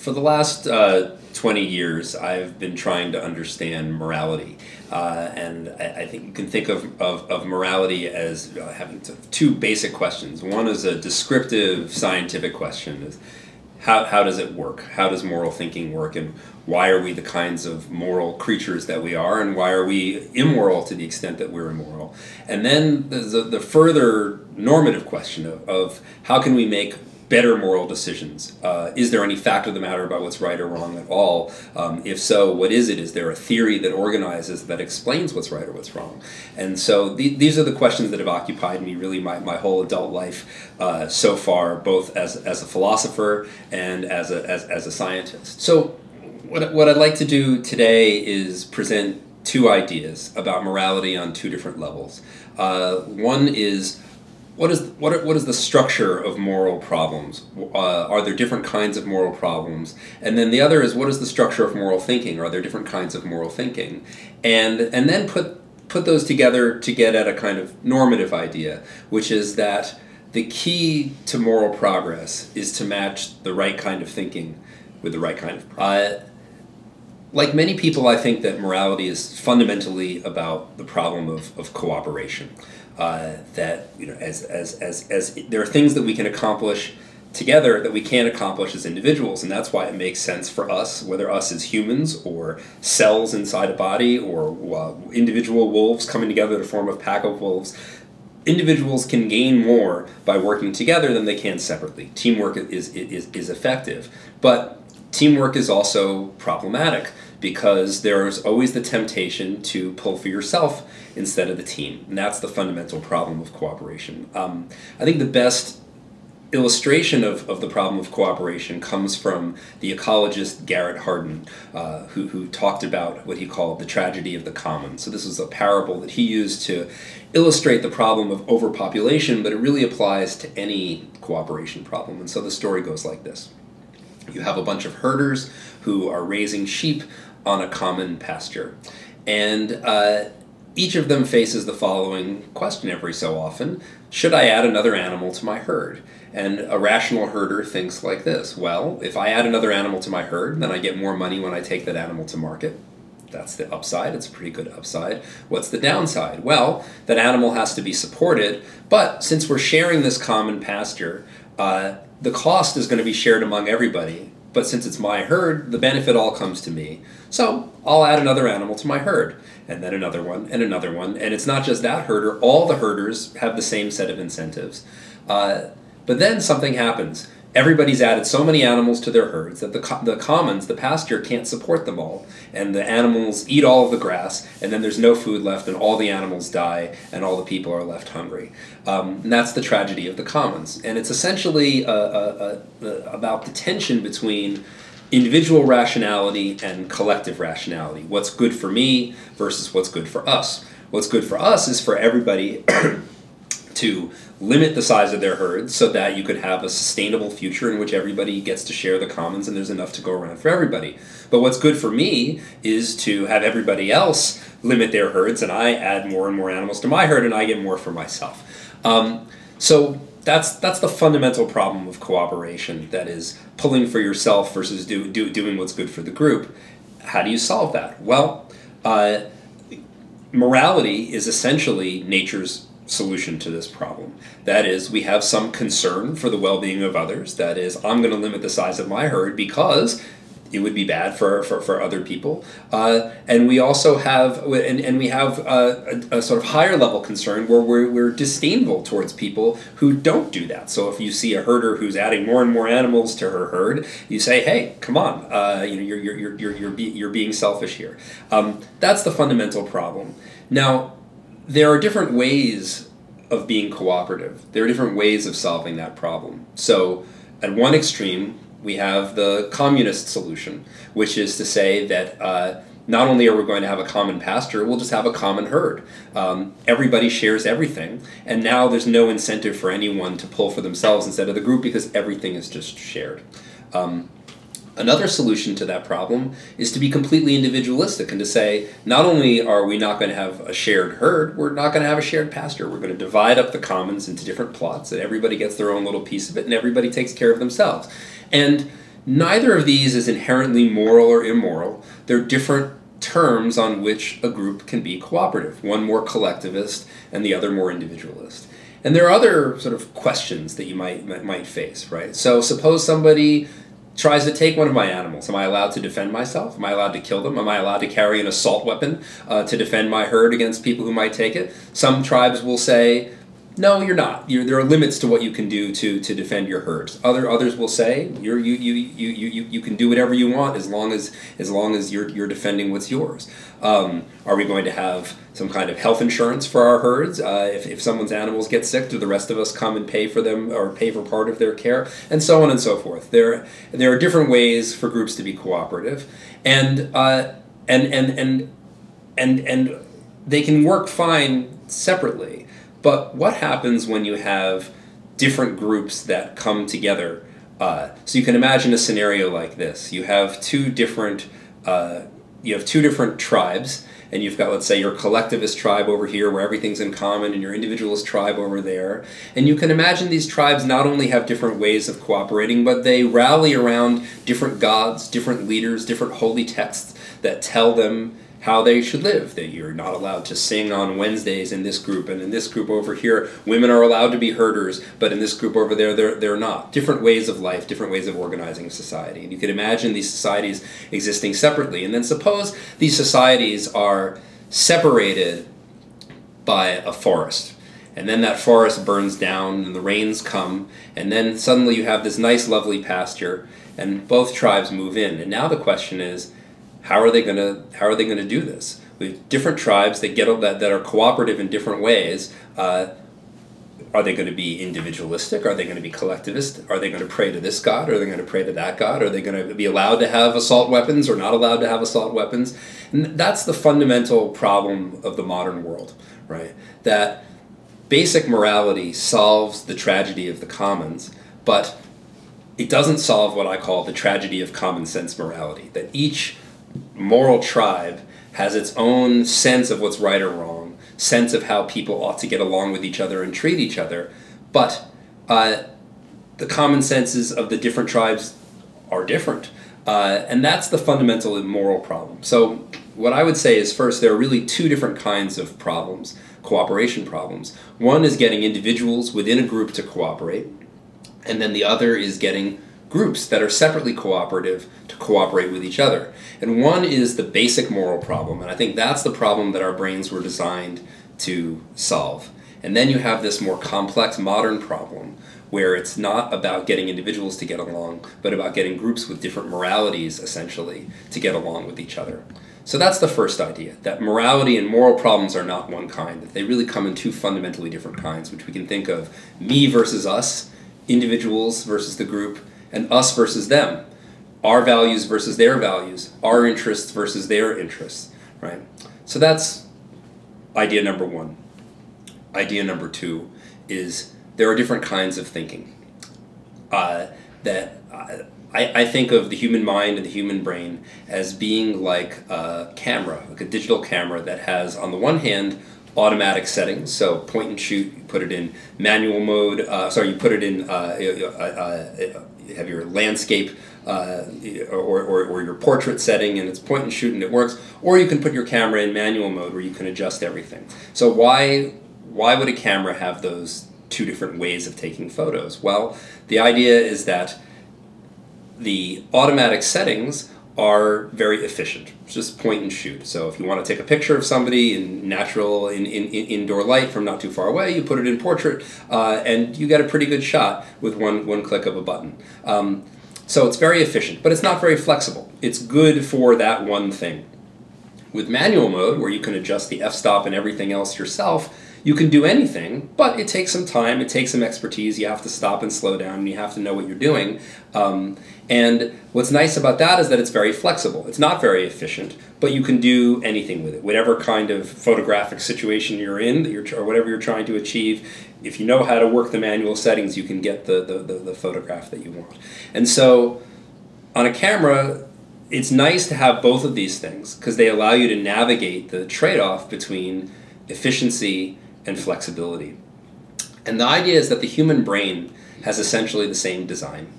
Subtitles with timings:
[0.00, 4.56] for the last uh, 20 years, I've been trying to understand morality.
[4.90, 9.02] Uh, and I, I, think you can think of, of, of morality as uh, having
[9.30, 10.42] two basic questions.
[10.42, 13.18] One is a descriptive scientific question is
[13.80, 14.80] how, how does it work?
[14.94, 16.16] How does moral thinking work?
[16.16, 16.32] And
[16.64, 19.42] why are we the kinds of moral creatures that we are?
[19.42, 22.14] And why are we immoral to the extent that we're immoral?
[22.48, 26.94] And then the, the further normative question of, of how can we make
[27.30, 28.52] better moral decisions?
[28.62, 31.50] Uh, is there any fact of the matter about what's right or wrong at all?
[31.76, 32.98] Um, if so, what is it?
[32.98, 36.20] Is there a theory that organizes, that explains what's right or what's wrong?
[36.56, 39.80] And so the, these are the questions that have occupied me really my, my whole
[39.80, 44.88] adult life uh, so far, both as, as a philosopher and as a, as, as
[44.88, 45.62] a scientist.
[45.62, 45.96] So
[46.48, 51.48] what, what I'd like to do today is present two ideas about morality on two
[51.48, 52.22] different levels.
[52.58, 54.02] Uh, one is
[54.56, 57.46] what is what are, what is the structure of moral problems?
[57.56, 59.94] Uh, are there different kinds of moral problems?
[60.20, 62.40] And then the other is what is the structure of moral thinking?
[62.40, 64.04] Are there different kinds of moral thinking?
[64.44, 68.82] And and then put put those together to get at a kind of normative idea,
[69.10, 69.98] which is that
[70.32, 74.58] the key to moral progress is to match the right kind of thinking
[75.02, 75.78] with the right kind of.
[75.78, 76.20] Uh,
[77.32, 82.50] like many people, I think that morality is fundamentally about the problem of, of cooperation.
[83.00, 86.92] Uh, that you know, as, as, as, as there are things that we can accomplish
[87.32, 91.02] together that we can't accomplish as individuals, and that's why it makes sense for us,
[91.02, 96.58] whether us as humans or cells inside a body or uh, individual wolves coming together
[96.58, 97.74] to form a pack of wolves.
[98.44, 102.10] Individuals can gain more by working together than they can separately.
[102.14, 109.62] Teamwork is, is, is effective, but teamwork is also problematic because there's always the temptation
[109.62, 112.04] to pull for yourself instead of the team.
[112.08, 114.28] And that's the fundamental problem of cooperation.
[114.34, 115.78] Um, I think the best
[116.52, 122.28] illustration of, of the problem of cooperation comes from the ecologist Garrett Hardin, uh, who,
[122.28, 124.98] who talked about what he called the tragedy of the common.
[124.98, 126.90] So, this was a parable that he used to
[127.32, 132.18] illustrate the problem of overpopulation, but it really applies to any cooperation problem.
[132.18, 133.50] And so the story goes like this
[134.32, 135.50] You have a bunch of herders
[135.82, 137.04] who are raising sheep
[137.44, 138.76] on a common pasture.
[139.26, 140.30] And uh,
[140.76, 145.32] each of them faces the following question every so often Should I add another animal
[145.32, 146.02] to my herd?
[146.32, 150.22] And a rational herder thinks like this Well, if I add another animal to my
[150.22, 152.78] herd, then I get more money when I take that animal to market.
[153.30, 154.14] That's the upside.
[154.14, 155.22] It's a pretty good upside.
[155.48, 156.42] What's the downside?
[156.42, 161.24] Well, that animal has to be supported, but since we're sharing this common pasture,
[161.56, 165.70] uh, the cost is going to be shared among everybody but since it's my herd,
[165.70, 167.02] the benefit all comes to me.
[167.28, 169.36] So I'll add another animal to my herd,
[169.68, 171.16] and then another one, and another one.
[171.16, 174.84] And it's not just that herder, all the herders have the same set of incentives.
[175.28, 175.70] Uh,
[176.06, 180.02] but then something happens everybody's added so many animals to their herds that the, co-
[180.04, 182.26] the commons, the pasture, can't support them all.
[182.52, 185.76] And the animals eat all of the grass, and then there's no food left, and
[185.76, 188.52] all the animals die, and all the people are left hungry.
[188.86, 190.80] Um, and that's the tragedy of the commons.
[190.84, 194.64] And it's essentially uh, uh, uh, about the tension between
[195.10, 198.02] individual rationality and collective rationality.
[198.02, 200.64] What's good for me versus what's good for us.
[200.90, 202.64] What's good for us is for everybody
[203.80, 204.10] to
[204.40, 207.78] limit the size of their herds so that you could have a sustainable future in
[207.78, 210.98] which everybody gets to share the commons and there's enough to go around for everybody.
[211.30, 215.74] But what's good for me is to have everybody else limit their herds and I
[215.74, 218.46] add more and more animals to my herd and I get more for myself.
[218.84, 219.26] Um,
[219.58, 225.10] so that's that's the fundamental problem of cooperation that is pulling for yourself versus do,
[225.10, 226.54] do, doing what's good for the group.
[227.00, 228.00] How do you solve that?
[228.02, 228.50] Well,
[228.84, 229.22] uh,
[230.32, 234.14] morality is essentially nature's solution to this problem.
[234.44, 237.34] That is, we have some concern for the well being of others.
[237.36, 240.04] That is, I'm going to limit the size of my herd because
[240.52, 242.44] it would be bad for, for, for other people.
[242.72, 246.76] Uh, and we also have, and, and we have a, a, a, sort of higher
[246.76, 250.68] level concern where we're, we're disdainful towards people who don't do that.
[250.68, 253.86] So if you see a herder who's adding more and more animals to her herd,
[254.08, 257.10] you say, hey, come on, uh, you know, you're, you're, you're, you're, you're, be, you're
[257.10, 257.96] being selfish here.
[258.32, 260.16] Um, that's the fundamental problem.
[260.50, 260.94] Now,
[261.50, 262.88] there are different ways
[263.28, 264.44] of being cooperative.
[264.52, 266.46] There are different ways of solving that problem.
[266.54, 267.04] So,
[267.42, 270.64] at one extreme, we have the communist solution,
[270.94, 274.20] which is to say that uh, not only are we going to have a common
[274.20, 275.82] pasture, we'll just have a common herd.
[276.14, 281.04] Um, everybody shares everything, and now there's no incentive for anyone to pull for themselves
[281.04, 283.24] instead of the group because everything is just shared.
[283.72, 284.08] Um,
[284.80, 289.42] Another solution to that problem is to be completely individualistic and to say, not only
[289.42, 292.02] are we not going to have a shared herd, we're not going to have a
[292.02, 292.66] shared pasture.
[292.66, 295.84] We're going to divide up the commons into different plots, and everybody gets their own
[295.84, 297.90] little piece of it, and everybody takes care of themselves.
[298.32, 298.70] And
[299.04, 301.84] neither of these is inherently moral or immoral.
[302.06, 307.34] They're different terms on which a group can be cooperative, one more collectivist and the
[307.34, 308.46] other more individualist.
[308.82, 312.16] And there are other sort of questions that you might might face, right?
[312.16, 313.46] So suppose somebody
[314.00, 315.28] tries to take one of my animals.
[315.28, 316.56] Am I allowed to defend myself?
[316.56, 317.38] Am I allowed to kill them?
[317.38, 320.86] Am I allowed to carry an assault weapon uh, to defend my herd against people
[320.86, 321.54] who might take it?
[321.74, 323.12] Some tribes will say,
[323.56, 324.30] no, you're not.
[324.30, 327.00] You're, there are limits to what you can do to, to defend your herds.
[327.02, 330.56] Other others will say you're, you, you, you, you, you can do whatever you want
[330.56, 333.28] as long as as long as you're, you're defending what's yours.
[333.60, 337.20] Um, are we going to have some kind of health insurance for our herds?
[337.20, 340.06] Uh, if, if someone's animals get sick, do the rest of us come and pay
[340.06, 341.88] for them or pay for part of their care?
[342.08, 343.10] And so on and so forth.
[343.10, 346.10] There there are different ways for groups to be cooperative,
[346.44, 347.34] and uh,
[347.68, 348.52] and and and
[349.18, 349.76] and and
[350.26, 352.39] they can work fine separately.
[352.82, 354.70] But what happens when you have
[355.16, 357.24] different groups that come together?
[357.60, 361.28] Uh, so you can imagine a scenario like this: you have two different
[361.66, 362.02] uh,
[362.42, 366.30] you have two different tribes, and you've got let's say your collectivist tribe over here
[366.30, 369.04] where everything's in common, and your individualist tribe over there.
[369.36, 373.04] And you can imagine these tribes not only have different ways of cooperating, but they
[373.04, 379.02] rally around different gods, different leaders, different holy texts that tell them how they should
[379.02, 379.34] live.
[379.34, 382.70] That you're not allowed to sing on Wednesdays in this group, and in this group
[382.70, 386.14] over here, women are allowed to be herders, but in this group over there, they're,
[386.14, 386.72] they're not.
[386.72, 389.22] Different ways of life, different ways of organizing society.
[389.22, 391.84] And you can imagine these societies existing separately.
[391.84, 395.46] And then suppose these societies are separated
[396.44, 397.54] by a forest.
[397.96, 402.04] And then that forest burns down, and the rains come, and then suddenly you have
[402.04, 405.20] this nice, lovely pasture, and both tribes move in.
[405.20, 406.32] And now the question is,
[406.82, 408.80] how are they going to how are they going to do this?
[409.00, 412.34] Have different tribes that get that, that are cooperative in different ways.
[412.56, 412.88] Uh,
[413.92, 415.44] are they going to be individualistic?
[415.44, 416.60] Are they going to be collectivist?
[416.68, 417.88] Are they going to pray to this god?
[417.88, 419.02] Are they going to pray to that god?
[419.02, 421.82] Are they going to be allowed to have assault weapons or not allowed to have
[421.82, 422.56] assault weapons?
[422.92, 425.94] And that's the fundamental problem of the modern world,
[426.28, 426.54] right?
[426.84, 427.24] That
[427.88, 431.10] basic morality solves the tragedy of the commons,
[431.44, 431.76] but
[432.56, 435.70] it doesn't solve what I call the tragedy of common sense morality.
[435.72, 436.36] That each
[437.00, 438.00] moral tribe
[438.32, 442.26] has its own sense of what's right or wrong, sense of how people ought to
[442.26, 444.12] get along with each other and treat each other,
[444.52, 444.86] but
[445.28, 445.62] uh,
[446.36, 448.34] the common senses of the different tribes
[448.90, 449.50] are different.
[449.86, 452.22] Uh, and that's the fundamental moral problem.
[452.22, 456.18] So, what I would say is first, there are really two different kinds of problems,
[456.42, 457.56] cooperation problems.
[457.78, 460.48] One is getting individuals within a group to cooperate,
[461.24, 465.80] and then the other is getting groups that are separately cooperative to cooperate with each
[465.80, 466.12] other.
[466.40, 469.72] And one is the basic moral problem, and I think that's the problem that our
[469.72, 470.86] brains were designed
[471.18, 472.30] to solve.
[472.62, 475.16] And then you have this more complex modern problem
[475.48, 479.48] where it's not about getting individuals to get along, but about getting groups with different
[479.48, 482.22] moralities, essentially, to get along with each other.
[482.64, 486.34] So that's the first idea that morality and moral problems are not one kind, that
[486.34, 490.06] they really come in two fundamentally different kinds, which we can think of me versus
[490.06, 490.50] us,
[490.86, 492.38] individuals versus the group,
[492.72, 493.84] and us versus them,
[494.42, 498.60] our values versus their values, our interests versus their interests, right?
[499.04, 499.66] So that's
[500.56, 501.36] idea number one.
[502.34, 503.30] Idea number two
[503.68, 505.74] is there are different kinds of thinking.
[506.70, 507.08] Uh,
[507.42, 507.80] that
[508.52, 512.72] I, I think of the human mind and the human brain as being like a
[512.76, 515.60] camera, like a digital camera that has, on the one hand,
[515.96, 516.92] automatic settings.
[516.92, 519.60] So point and shoot, you put it in manual mode.
[519.60, 522.24] Uh, sorry, you put it in uh, uh, uh
[522.56, 524.24] have your landscape uh,
[524.70, 527.98] or, or, or, your portrait setting and it's point and shoot and it works or
[527.98, 530.66] you can put your camera in manual mode where you can adjust everything.
[530.92, 531.74] So why
[532.10, 535.62] why would a camera have those two different ways of taking photos?
[535.62, 535.96] Well
[536.28, 537.38] the idea is that
[538.58, 540.30] the automatic settings
[540.60, 541.92] are very efficient.
[542.04, 543.06] It's just point and shoot.
[543.06, 546.26] So if you want to take a picture of somebody in natural in, in, in
[546.26, 549.66] indoor light from not too far away, you put it in portrait, uh, and you
[549.66, 552.16] get a pretty good shot with one one click of a button.
[552.44, 552.84] Um,
[553.26, 555.24] so it's very efficient, but it's not very flexible.
[555.40, 557.24] It's good for that one thing.
[558.12, 561.48] With manual mode, where you can adjust the f-stop and everything else yourself,
[561.84, 564.98] you can do anything, but it takes some time, it takes some expertise.
[564.98, 567.38] You have to stop and slow down, and you have to know what you're doing.
[567.72, 568.16] Um,
[568.50, 571.06] and what's nice about that is that it's very flexible.
[571.06, 573.84] It's not very efficient, but you can do anything with it.
[573.84, 578.28] Whatever kind of photographic situation you're in, that you're, or whatever you're trying to achieve,
[578.42, 581.14] if you know how to work the manual settings, you can get the, the, the,
[581.14, 582.36] the photograph that you want.
[582.74, 583.40] And so
[584.16, 585.06] on a camera,
[585.50, 589.06] it's nice to have both of these things because they allow you to navigate the
[589.06, 590.32] trade off between
[590.68, 592.76] efficiency and flexibility.
[593.64, 597.12] And the idea is that the human brain has essentially the same design,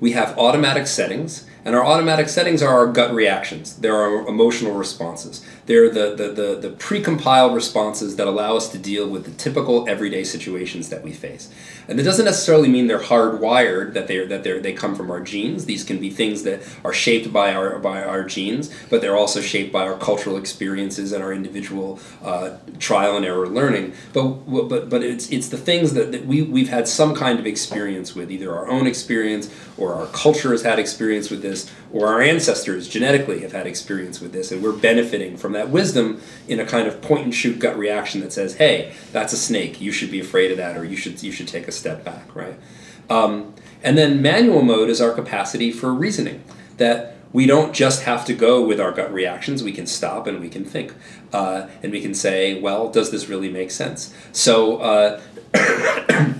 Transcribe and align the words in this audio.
we 0.00 0.12
have 0.12 0.36
automatic 0.38 0.86
settings, 0.86 1.46
and 1.62 1.76
our 1.76 1.84
automatic 1.84 2.28
settings 2.28 2.62
are 2.62 2.74
our 2.74 2.86
gut 2.86 3.12
reactions. 3.14 3.76
They're 3.76 3.94
our 3.94 4.26
emotional 4.26 4.72
responses. 4.72 5.44
They're 5.66 5.90
the, 5.90 6.16
the, 6.16 6.32
the, 6.32 6.68
the 6.68 6.70
pre-compiled 6.70 7.54
responses 7.54 8.16
that 8.16 8.26
allow 8.26 8.56
us 8.56 8.70
to 8.70 8.78
deal 8.78 9.06
with 9.08 9.24
the 9.24 9.30
typical 9.32 9.86
everyday 9.88 10.24
situations 10.24 10.88
that 10.88 11.04
we 11.04 11.12
face. 11.12 11.52
And 11.86 12.00
it 12.00 12.04
doesn't 12.04 12.24
necessarily 12.24 12.68
mean 12.68 12.86
they're 12.86 12.98
hardwired, 12.98 13.92
that, 13.92 14.08
they're, 14.08 14.26
that 14.26 14.42
they're, 14.42 14.58
they 14.58 14.72
come 14.72 14.94
from 14.94 15.10
our 15.10 15.20
genes. 15.20 15.66
These 15.66 15.84
can 15.84 15.98
be 15.98 16.08
things 16.08 16.44
that 16.44 16.62
are 16.82 16.94
shaped 16.94 17.30
by 17.30 17.52
our, 17.52 17.78
by 17.78 18.02
our 18.02 18.24
genes, 18.24 18.74
but 18.88 19.02
they're 19.02 19.16
also 19.16 19.40
shaped 19.40 19.70
by 19.70 19.82
our 19.86 19.98
cultural 19.98 20.36
experiences 20.38 21.12
and 21.12 21.22
our 21.22 21.32
individual 21.32 22.00
uh, 22.24 22.56
trial 22.78 23.16
and 23.16 23.26
error 23.26 23.48
learning. 23.48 23.92
But, 24.14 24.24
but, 24.68 24.88
but 24.88 25.02
it's, 25.02 25.30
it's 25.30 25.50
the 25.50 25.58
things 25.58 25.92
that, 25.92 26.10
that 26.12 26.24
we, 26.24 26.42
we've 26.42 26.70
had 26.70 26.88
some 26.88 27.14
kind 27.14 27.38
of 27.38 27.46
experience 27.46 28.14
with, 28.14 28.30
either 28.30 28.56
our 28.56 28.68
own 28.68 28.86
experience 28.86 29.54
or 29.80 29.94
our 29.94 30.06
culture 30.08 30.50
has 30.50 30.62
had 30.62 30.78
experience 30.78 31.30
with 31.30 31.42
this, 31.42 31.70
or 31.92 32.06
our 32.06 32.20
ancestors 32.20 32.88
genetically 32.88 33.40
have 33.40 33.52
had 33.52 33.66
experience 33.66 34.20
with 34.20 34.32
this, 34.32 34.52
and 34.52 34.62
we're 34.62 34.72
benefiting 34.72 35.36
from 35.36 35.52
that 35.52 35.70
wisdom 35.70 36.20
in 36.46 36.60
a 36.60 36.66
kind 36.66 36.86
of 36.86 37.00
point 37.00 37.24
and 37.24 37.34
shoot 37.34 37.58
gut 37.58 37.76
reaction 37.78 38.20
that 38.20 38.32
says, 38.32 38.54
"Hey, 38.54 38.92
that's 39.12 39.32
a 39.32 39.36
snake. 39.36 39.80
You 39.80 39.90
should 39.90 40.10
be 40.10 40.20
afraid 40.20 40.50
of 40.50 40.58
that, 40.58 40.76
or 40.76 40.84
you 40.84 40.96
should 40.96 41.22
you 41.22 41.32
should 41.32 41.48
take 41.48 41.66
a 41.66 41.72
step 41.72 42.04
back." 42.04 42.34
Right. 42.34 42.54
Um, 43.08 43.54
and 43.82 43.96
then 43.96 44.20
manual 44.22 44.62
mode 44.62 44.90
is 44.90 45.00
our 45.00 45.12
capacity 45.12 45.72
for 45.72 45.92
reasoning. 45.94 46.44
That 46.76 47.16
we 47.32 47.46
don't 47.46 47.72
just 47.72 48.02
have 48.02 48.24
to 48.26 48.34
go 48.34 48.62
with 48.62 48.80
our 48.80 48.92
gut 48.92 49.12
reactions. 49.12 49.62
We 49.62 49.72
can 49.72 49.86
stop 49.86 50.26
and 50.26 50.40
we 50.40 50.48
can 50.48 50.64
think, 50.64 50.94
uh, 51.32 51.68
and 51.82 51.90
we 51.90 52.00
can 52.00 52.14
say, 52.14 52.60
"Well, 52.60 52.90
does 52.90 53.10
this 53.10 53.28
really 53.28 53.48
make 53.48 53.70
sense?" 53.70 54.14
So. 54.32 54.76
Uh, 54.78 55.20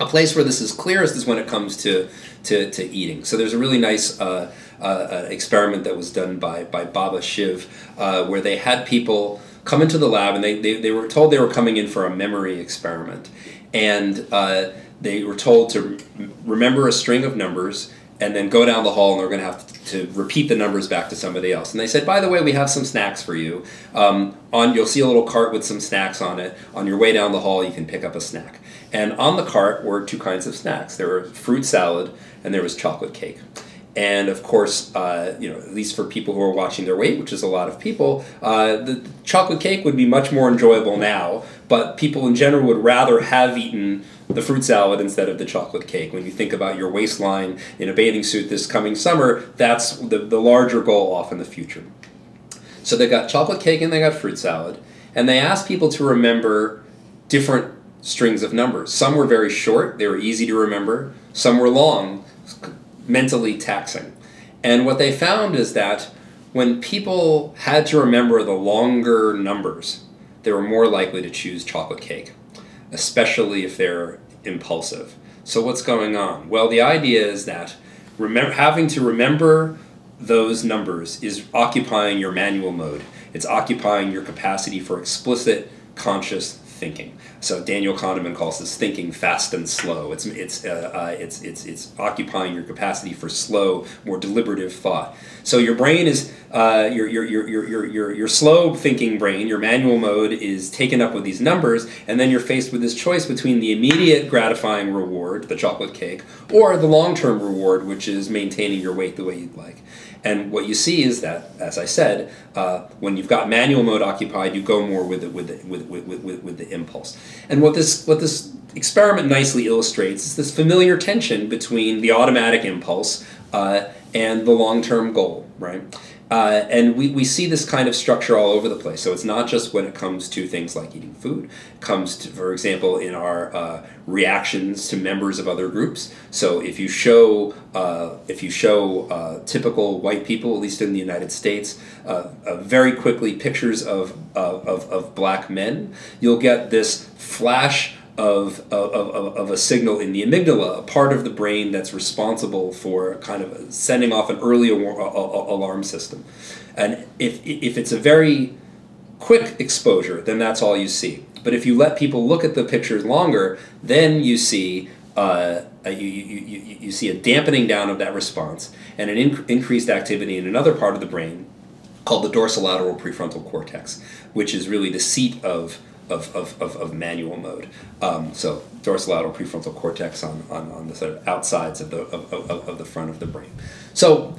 a 0.00 0.06
place 0.06 0.34
where 0.34 0.42
this 0.42 0.60
is 0.62 0.72
clearest 0.72 1.14
is 1.14 1.26
when 1.26 1.38
it 1.38 1.46
comes 1.46 1.76
to, 1.76 2.08
to, 2.44 2.70
to 2.70 2.84
eating. 2.84 3.24
So 3.24 3.36
there's 3.36 3.52
a 3.52 3.58
really 3.58 3.78
nice 3.78 4.18
uh, 4.18 4.50
uh, 4.80 4.84
uh, 4.84 5.26
experiment 5.28 5.84
that 5.84 5.96
was 5.96 6.10
done 6.10 6.38
by, 6.38 6.64
by 6.64 6.86
Baba 6.86 7.20
Shiv 7.20 7.92
uh, 7.98 8.24
where 8.24 8.40
they 8.40 8.56
had 8.56 8.86
people 8.86 9.42
come 9.64 9.82
into 9.82 9.98
the 9.98 10.08
lab 10.08 10.34
and 10.34 10.42
they, 10.42 10.58
they, 10.58 10.80
they 10.80 10.90
were 10.90 11.06
told 11.06 11.30
they 11.30 11.38
were 11.38 11.52
coming 11.52 11.76
in 11.76 11.86
for 11.86 12.06
a 12.06 12.16
memory 12.16 12.58
experiment. 12.58 13.28
And 13.74 14.26
uh, 14.32 14.70
they 15.02 15.22
were 15.22 15.36
told 15.36 15.70
to 15.70 15.98
remember 16.44 16.88
a 16.88 16.92
string 16.92 17.24
of 17.24 17.36
numbers 17.36 17.92
and 18.20 18.34
then 18.34 18.48
go 18.48 18.64
down 18.64 18.84
the 18.84 18.92
hall 18.92 19.12
and 19.12 19.20
they're 19.20 19.28
going 19.28 19.40
to 19.40 19.46
have 19.46 19.66
to 19.66 19.69
repeat 20.12 20.48
the 20.48 20.56
numbers 20.56 20.88
back 20.88 21.08
to 21.08 21.16
somebody 21.16 21.52
else. 21.52 21.72
And 21.72 21.80
they 21.80 21.86
said, 21.86 22.06
by 22.06 22.20
the 22.20 22.28
way, 22.28 22.42
we 22.42 22.52
have 22.52 22.70
some 22.70 22.84
snacks 22.84 23.22
for 23.22 23.34
you. 23.34 23.64
Um, 23.94 24.36
on 24.52 24.74
you'll 24.74 24.86
see 24.86 25.00
a 25.00 25.06
little 25.06 25.24
cart 25.24 25.52
with 25.52 25.64
some 25.64 25.80
snacks 25.80 26.20
on 26.20 26.38
it. 26.38 26.56
On 26.74 26.86
your 26.86 26.98
way 26.98 27.12
down 27.12 27.32
the 27.32 27.40
hall, 27.40 27.64
you 27.64 27.72
can 27.72 27.86
pick 27.86 28.04
up 28.04 28.14
a 28.14 28.20
snack. 28.20 28.60
And 28.92 29.12
on 29.14 29.36
the 29.36 29.44
cart 29.44 29.84
were 29.84 30.04
two 30.04 30.18
kinds 30.18 30.46
of 30.46 30.54
snacks. 30.54 30.96
There 30.96 31.08
were 31.08 31.24
fruit 31.24 31.64
salad 31.64 32.12
and 32.42 32.52
there 32.52 32.62
was 32.62 32.76
chocolate 32.76 33.14
cake. 33.14 33.38
And 33.96 34.28
of 34.28 34.42
course, 34.42 34.94
uh, 34.94 35.36
you 35.40 35.50
know, 35.50 35.58
at 35.58 35.74
least 35.74 35.96
for 35.96 36.04
people 36.04 36.34
who 36.34 36.40
are 36.42 36.52
watching 36.52 36.84
their 36.84 36.96
weight, 36.96 37.18
which 37.18 37.32
is 37.32 37.42
a 37.42 37.48
lot 37.48 37.68
of 37.68 37.80
people, 37.80 38.24
uh, 38.40 38.76
the 38.76 39.04
chocolate 39.24 39.60
cake 39.60 39.84
would 39.84 39.96
be 39.96 40.06
much 40.06 40.30
more 40.30 40.48
enjoyable 40.48 40.96
now. 40.96 41.42
But 41.68 41.96
people 41.96 42.26
in 42.26 42.36
general 42.36 42.66
would 42.68 42.78
rather 42.78 43.20
have 43.20 43.58
eaten 43.58 44.04
the 44.28 44.42
fruit 44.42 44.64
salad 44.64 45.00
instead 45.00 45.28
of 45.28 45.38
the 45.38 45.44
chocolate 45.44 45.88
cake. 45.88 46.12
When 46.12 46.24
you 46.24 46.30
think 46.30 46.52
about 46.52 46.76
your 46.76 46.88
waistline 46.90 47.58
in 47.78 47.88
a 47.88 47.92
bathing 47.92 48.22
suit 48.22 48.48
this 48.48 48.66
coming 48.66 48.94
summer, 48.94 49.40
that's 49.56 49.96
the, 49.96 50.18
the 50.18 50.40
larger 50.40 50.82
goal 50.82 51.12
off 51.12 51.32
in 51.32 51.38
the 51.38 51.44
future. 51.44 51.84
So 52.82 52.96
they 52.96 53.08
got 53.08 53.28
chocolate 53.28 53.60
cake 53.60 53.80
and 53.80 53.92
they 53.92 54.00
got 54.00 54.14
fruit 54.14 54.38
salad. 54.38 54.80
And 55.14 55.28
they 55.28 55.38
asked 55.38 55.66
people 55.66 55.88
to 55.90 56.04
remember 56.04 56.82
different 57.28 57.74
strings 58.02 58.42
of 58.42 58.52
numbers. 58.52 58.92
Some 58.94 59.16
were 59.16 59.26
very 59.26 59.50
short, 59.50 59.98
they 59.98 60.06
were 60.06 60.18
easy 60.18 60.46
to 60.46 60.56
remember. 60.56 61.12
Some 61.32 61.58
were 61.58 61.68
long, 61.68 62.24
mentally 63.06 63.56
taxing. 63.58 64.12
And 64.62 64.84
what 64.84 64.98
they 64.98 65.12
found 65.12 65.54
is 65.54 65.72
that 65.74 66.10
when 66.52 66.80
people 66.80 67.54
had 67.58 67.86
to 67.86 68.00
remember 68.00 68.42
the 68.42 68.52
longer 68.52 69.34
numbers, 69.34 70.04
they 70.42 70.52
were 70.52 70.62
more 70.62 70.86
likely 70.86 71.22
to 71.22 71.30
choose 71.30 71.64
chocolate 71.64 72.00
cake, 72.00 72.32
especially 72.92 73.64
if 73.64 73.76
they're 73.76 74.18
impulsive. 74.44 75.16
So, 75.44 75.62
what's 75.62 75.82
going 75.82 76.16
on? 76.16 76.48
Well, 76.48 76.68
the 76.68 76.80
idea 76.80 77.26
is 77.26 77.44
that 77.46 77.76
remember, 78.18 78.52
having 78.52 78.86
to 78.88 79.00
remember 79.00 79.78
those 80.18 80.64
numbers 80.64 81.22
is 81.22 81.46
occupying 81.54 82.18
your 82.18 82.32
manual 82.32 82.72
mode. 82.72 83.02
It's 83.32 83.46
occupying 83.46 84.12
your 84.12 84.22
capacity 84.22 84.80
for 84.80 85.00
explicit, 85.00 85.70
conscious 85.94 86.58
thinking. 86.80 87.16
So 87.40 87.62
Daniel 87.62 87.94
Kahneman 87.94 88.34
calls 88.34 88.58
this 88.58 88.76
thinking 88.76 89.12
fast 89.12 89.54
and 89.54 89.68
slow. 89.68 90.12
It's 90.12 90.26
it's 90.26 90.64
uh, 90.64 90.90
uh, 90.92 91.16
it's 91.16 91.42
it's 91.42 91.66
it's 91.66 91.92
occupying 91.98 92.54
your 92.54 92.64
capacity 92.64 93.12
for 93.12 93.28
slow, 93.28 93.86
more 94.04 94.18
deliberative 94.18 94.72
thought. 94.72 95.14
So 95.44 95.58
your 95.58 95.74
brain 95.74 96.06
is 96.06 96.32
uh, 96.50 96.90
your, 96.92 97.06
your, 97.06 97.24
your, 97.24 97.46
your, 97.48 97.86
your, 97.86 98.12
your 98.12 98.28
slow 98.28 98.74
thinking 98.74 99.18
brain, 99.18 99.46
your 99.46 99.58
manual 99.58 99.98
mode 99.98 100.32
is 100.32 100.68
taken 100.70 101.00
up 101.00 101.14
with 101.14 101.22
these 101.22 101.40
numbers, 101.40 101.86
and 102.08 102.18
then 102.18 102.28
you're 102.28 102.40
faced 102.40 102.72
with 102.72 102.80
this 102.80 102.94
choice 102.94 103.24
between 103.24 103.60
the 103.60 103.70
immediate 103.70 104.28
gratifying 104.28 104.92
reward, 104.92 105.48
the 105.48 105.54
chocolate 105.54 105.94
cake, 105.94 106.22
or 106.52 106.76
the 106.76 106.88
long 106.88 107.14
term 107.14 107.40
reward, 107.40 107.86
which 107.86 108.08
is 108.08 108.28
maintaining 108.28 108.80
your 108.80 108.92
weight 108.92 109.16
the 109.16 109.24
way 109.24 109.38
you'd 109.38 109.56
like. 109.56 109.76
And 110.24 110.52
what 110.52 110.66
you 110.66 110.74
see 110.74 111.02
is 111.02 111.20
that, 111.22 111.50
as 111.58 111.78
I 111.78 111.84
said, 111.86 112.32
uh, 112.54 112.80
when 113.00 113.16
you've 113.16 113.28
got 113.28 113.48
manual 113.48 113.82
mode 113.82 114.02
occupied, 114.02 114.54
you 114.54 114.62
go 114.62 114.86
more 114.86 115.04
with 115.04 115.22
the, 115.22 115.30
with, 115.30 115.48
the, 115.48 115.66
with, 115.66 115.86
with, 115.86 116.04
with, 116.06 116.42
with 116.42 116.58
the 116.58 116.68
impulse. 116.70 117.16
And 117.48 117.62
what 117.62 117.74
this, 117.74 118.06
what 118.06 118.20
this 118.20 118.54
experiment 118.74 119.28
nicely 119.28 119.66
illustrates 119.66 120.24
is 120.26 120.36
this 120.36 120.54
familiar 120.54 120.96
tension 120.96 121.48
between 121.48 122.00
the 122.00 122.12
automatic 122.12 122.64
impulse 122.64 123.26
uh, 123.52 123.84
and 124.14 124.46
the 124.46 124.52
long 124.52 124.82
term 124.82 125.12
goal, 125.12 125.48
right? 125.58 125.82
Uh, 126.30 126.64
and 126.70 126.96
we, 126.96 127.10
we 127.10 127.24
see 127.24 127.46
this 127.46 127.68
kind 127.68 127.88
of 127.88 127.96
structure 127.96 128.38
all 128.38 128.52
over 128.52 128.68
the 128.68 128.76
place. 128.76 129.00
So 129.00 129.12
it's 129.12 129.24
not 129.24 129.48
just 129.48 129.74
when 129.74 129.84
it 129.84 129.94
comes 129.94 130.28
to 130.30 130.46
things 130.46 130.76
like 130.76 130.94
eating 130.94 131.14
food. 131.14 131.50
It 131.74 131.80
comes 131.80 132.16
to, 132.18 132.28
for 132.28 132.52
example, 132.52 132.98
in 132.98 133.14
our 133.14 133.54
uh, 133.54 133.86
reactions 134.06 134.86
to 134.88 134.96
members 134.96 135.40
of 135.40 135.48
other 135.48 135.68
groups. 135.68 136.14
So 136.30 136.60
if 136.60 136.78
you 136.78 136.88
show 136.88 137.54
uh, 137.74 138.16
if 138.28 138.42
you 138.42 138.50
show 138.50 139.08
uh, 139.08 139.44
typical 139.44 140.00
white 140.00 140.24
people, 140.24 140.54
at 140.54 140.60
least 140.60 140.82
in 140.82 140.92
the 140.92 140.98
United 140.98 141.30
States, 141.32 141.80
uh, 142.04 142.28
uh, 142.46 142.56
very 142.56 142.92
quickly 142.92 143.34
pictures 143.34 143.84
of, 143.86 144.16
of, 144.36 144.90
of 144.90 145.14
black 145.14 145.48
men, 145.48 145.94
you'll 146.20 146.38
get 146.38 146.70
this 146.70 147.08
flash 147.16 147.94
of, 148.20 148.60
of, 148.70 148.92
of, 148.92 149.36
of 149.36 149.50
a 149.50 149.56
signal 149.56 149.98
in 149.98 150.12
the 150.12 150.22
amygdala, 150.22 150.78
a 150.78 150.82
part 150.82 151.10
of 151.10 151.24
the 151.24 151.30
brain 151.30 151.72
that's 151.72 151.94
responsible 151.94 152.70
for 152.70 153.14
kind 153.16 153.42
of 153.42 153.72
sending 153.72 154.12
off 154.12 154.28
an 154.28 154.38
early 154.40 154.68
alarm 154.68 155.82
system. 155.82 156.22
And 156.76 157.06
if, 157.18 157.40
if 157.46 157.78
it's 157.78 157.92
a 157.92 157.98
very 157.98 158.52
quick 159.18 159.56
exposure, 159.58 160.20
then 160.20 160.38
that's 160.38 160.60
all 160.60 160.76
you 160.76 160.86
see. 160.86 161.24
But 161.42 161.54
if 161.54 161.64
you 161.64 161.74
let 161.74 161.98
people 161.98 162.28
look 162.28 162.44
at 162.44 162.54
the 162.54 162.62
pictures 162.62 163.06
longer, 163.06 163.58
then 163.82 164.22
you 164.22 164.36
see 164.36 164.90
uh, 165.16 165.62
you, 165.86 165.92
you, 165.92 166.38
you, 166.40 166.76
you 166.78 166.92
see 166.92 167.08
a 167.08 167.14
dampening 167.14 167.66
down 167.66 167.88
of 167.88 167.98
that 167.98 168.14
response 168.14 168.70
and 168.98 169.08
an 169.08 169.16
inc- 169.16 169.48
increased 169.48 169.88
activity 169.88 170.36
in 170.36 170.46
another 170.46 170.74
part 170.74 170.92
of 170.92 171.00
the 171.00 171.06
brain 171.06 171.46
called 172.04 172.24
the 172.24 172.28
dorsolateral 172.28 172.98
prefrontal 172.98 173.48
cortex, 173.50 174.02
which 174.34 174.54
is 174.54 174.68
really 174.68 174.90
the 174.90 175.00
seat 175.00 175.42
of 175.42 175.78
of, 176.10 176.34
of, 176.34 176.60
of, 176.60 176.76
of 176.76 176.94
manual 176.94 177.36
mode. 177.36 177.68
Um, 178.02 178.34
so 178.34 178.62
dorsolateral 178.82 179.34
prefrontal 179.34 179.74
cortex 179.74 180.22
on, 180.22 180.44
on, 180.50 180.70
on 180.72 180.88
the 180.88 180.94
sort 180.94 181.12
of 181.12 181.28
outsides 181.28 181.80
of 181.80 181.90
the, 181.90 182.02
of, 182.02 182.32
of, 182.32 182.68
of 182.68 182.78
the 182.78 182.84
front 182.84 183.10
of 183.10 183.20
the 183.20 183.26
brain. 183.26 183.52
So 183.94 184.36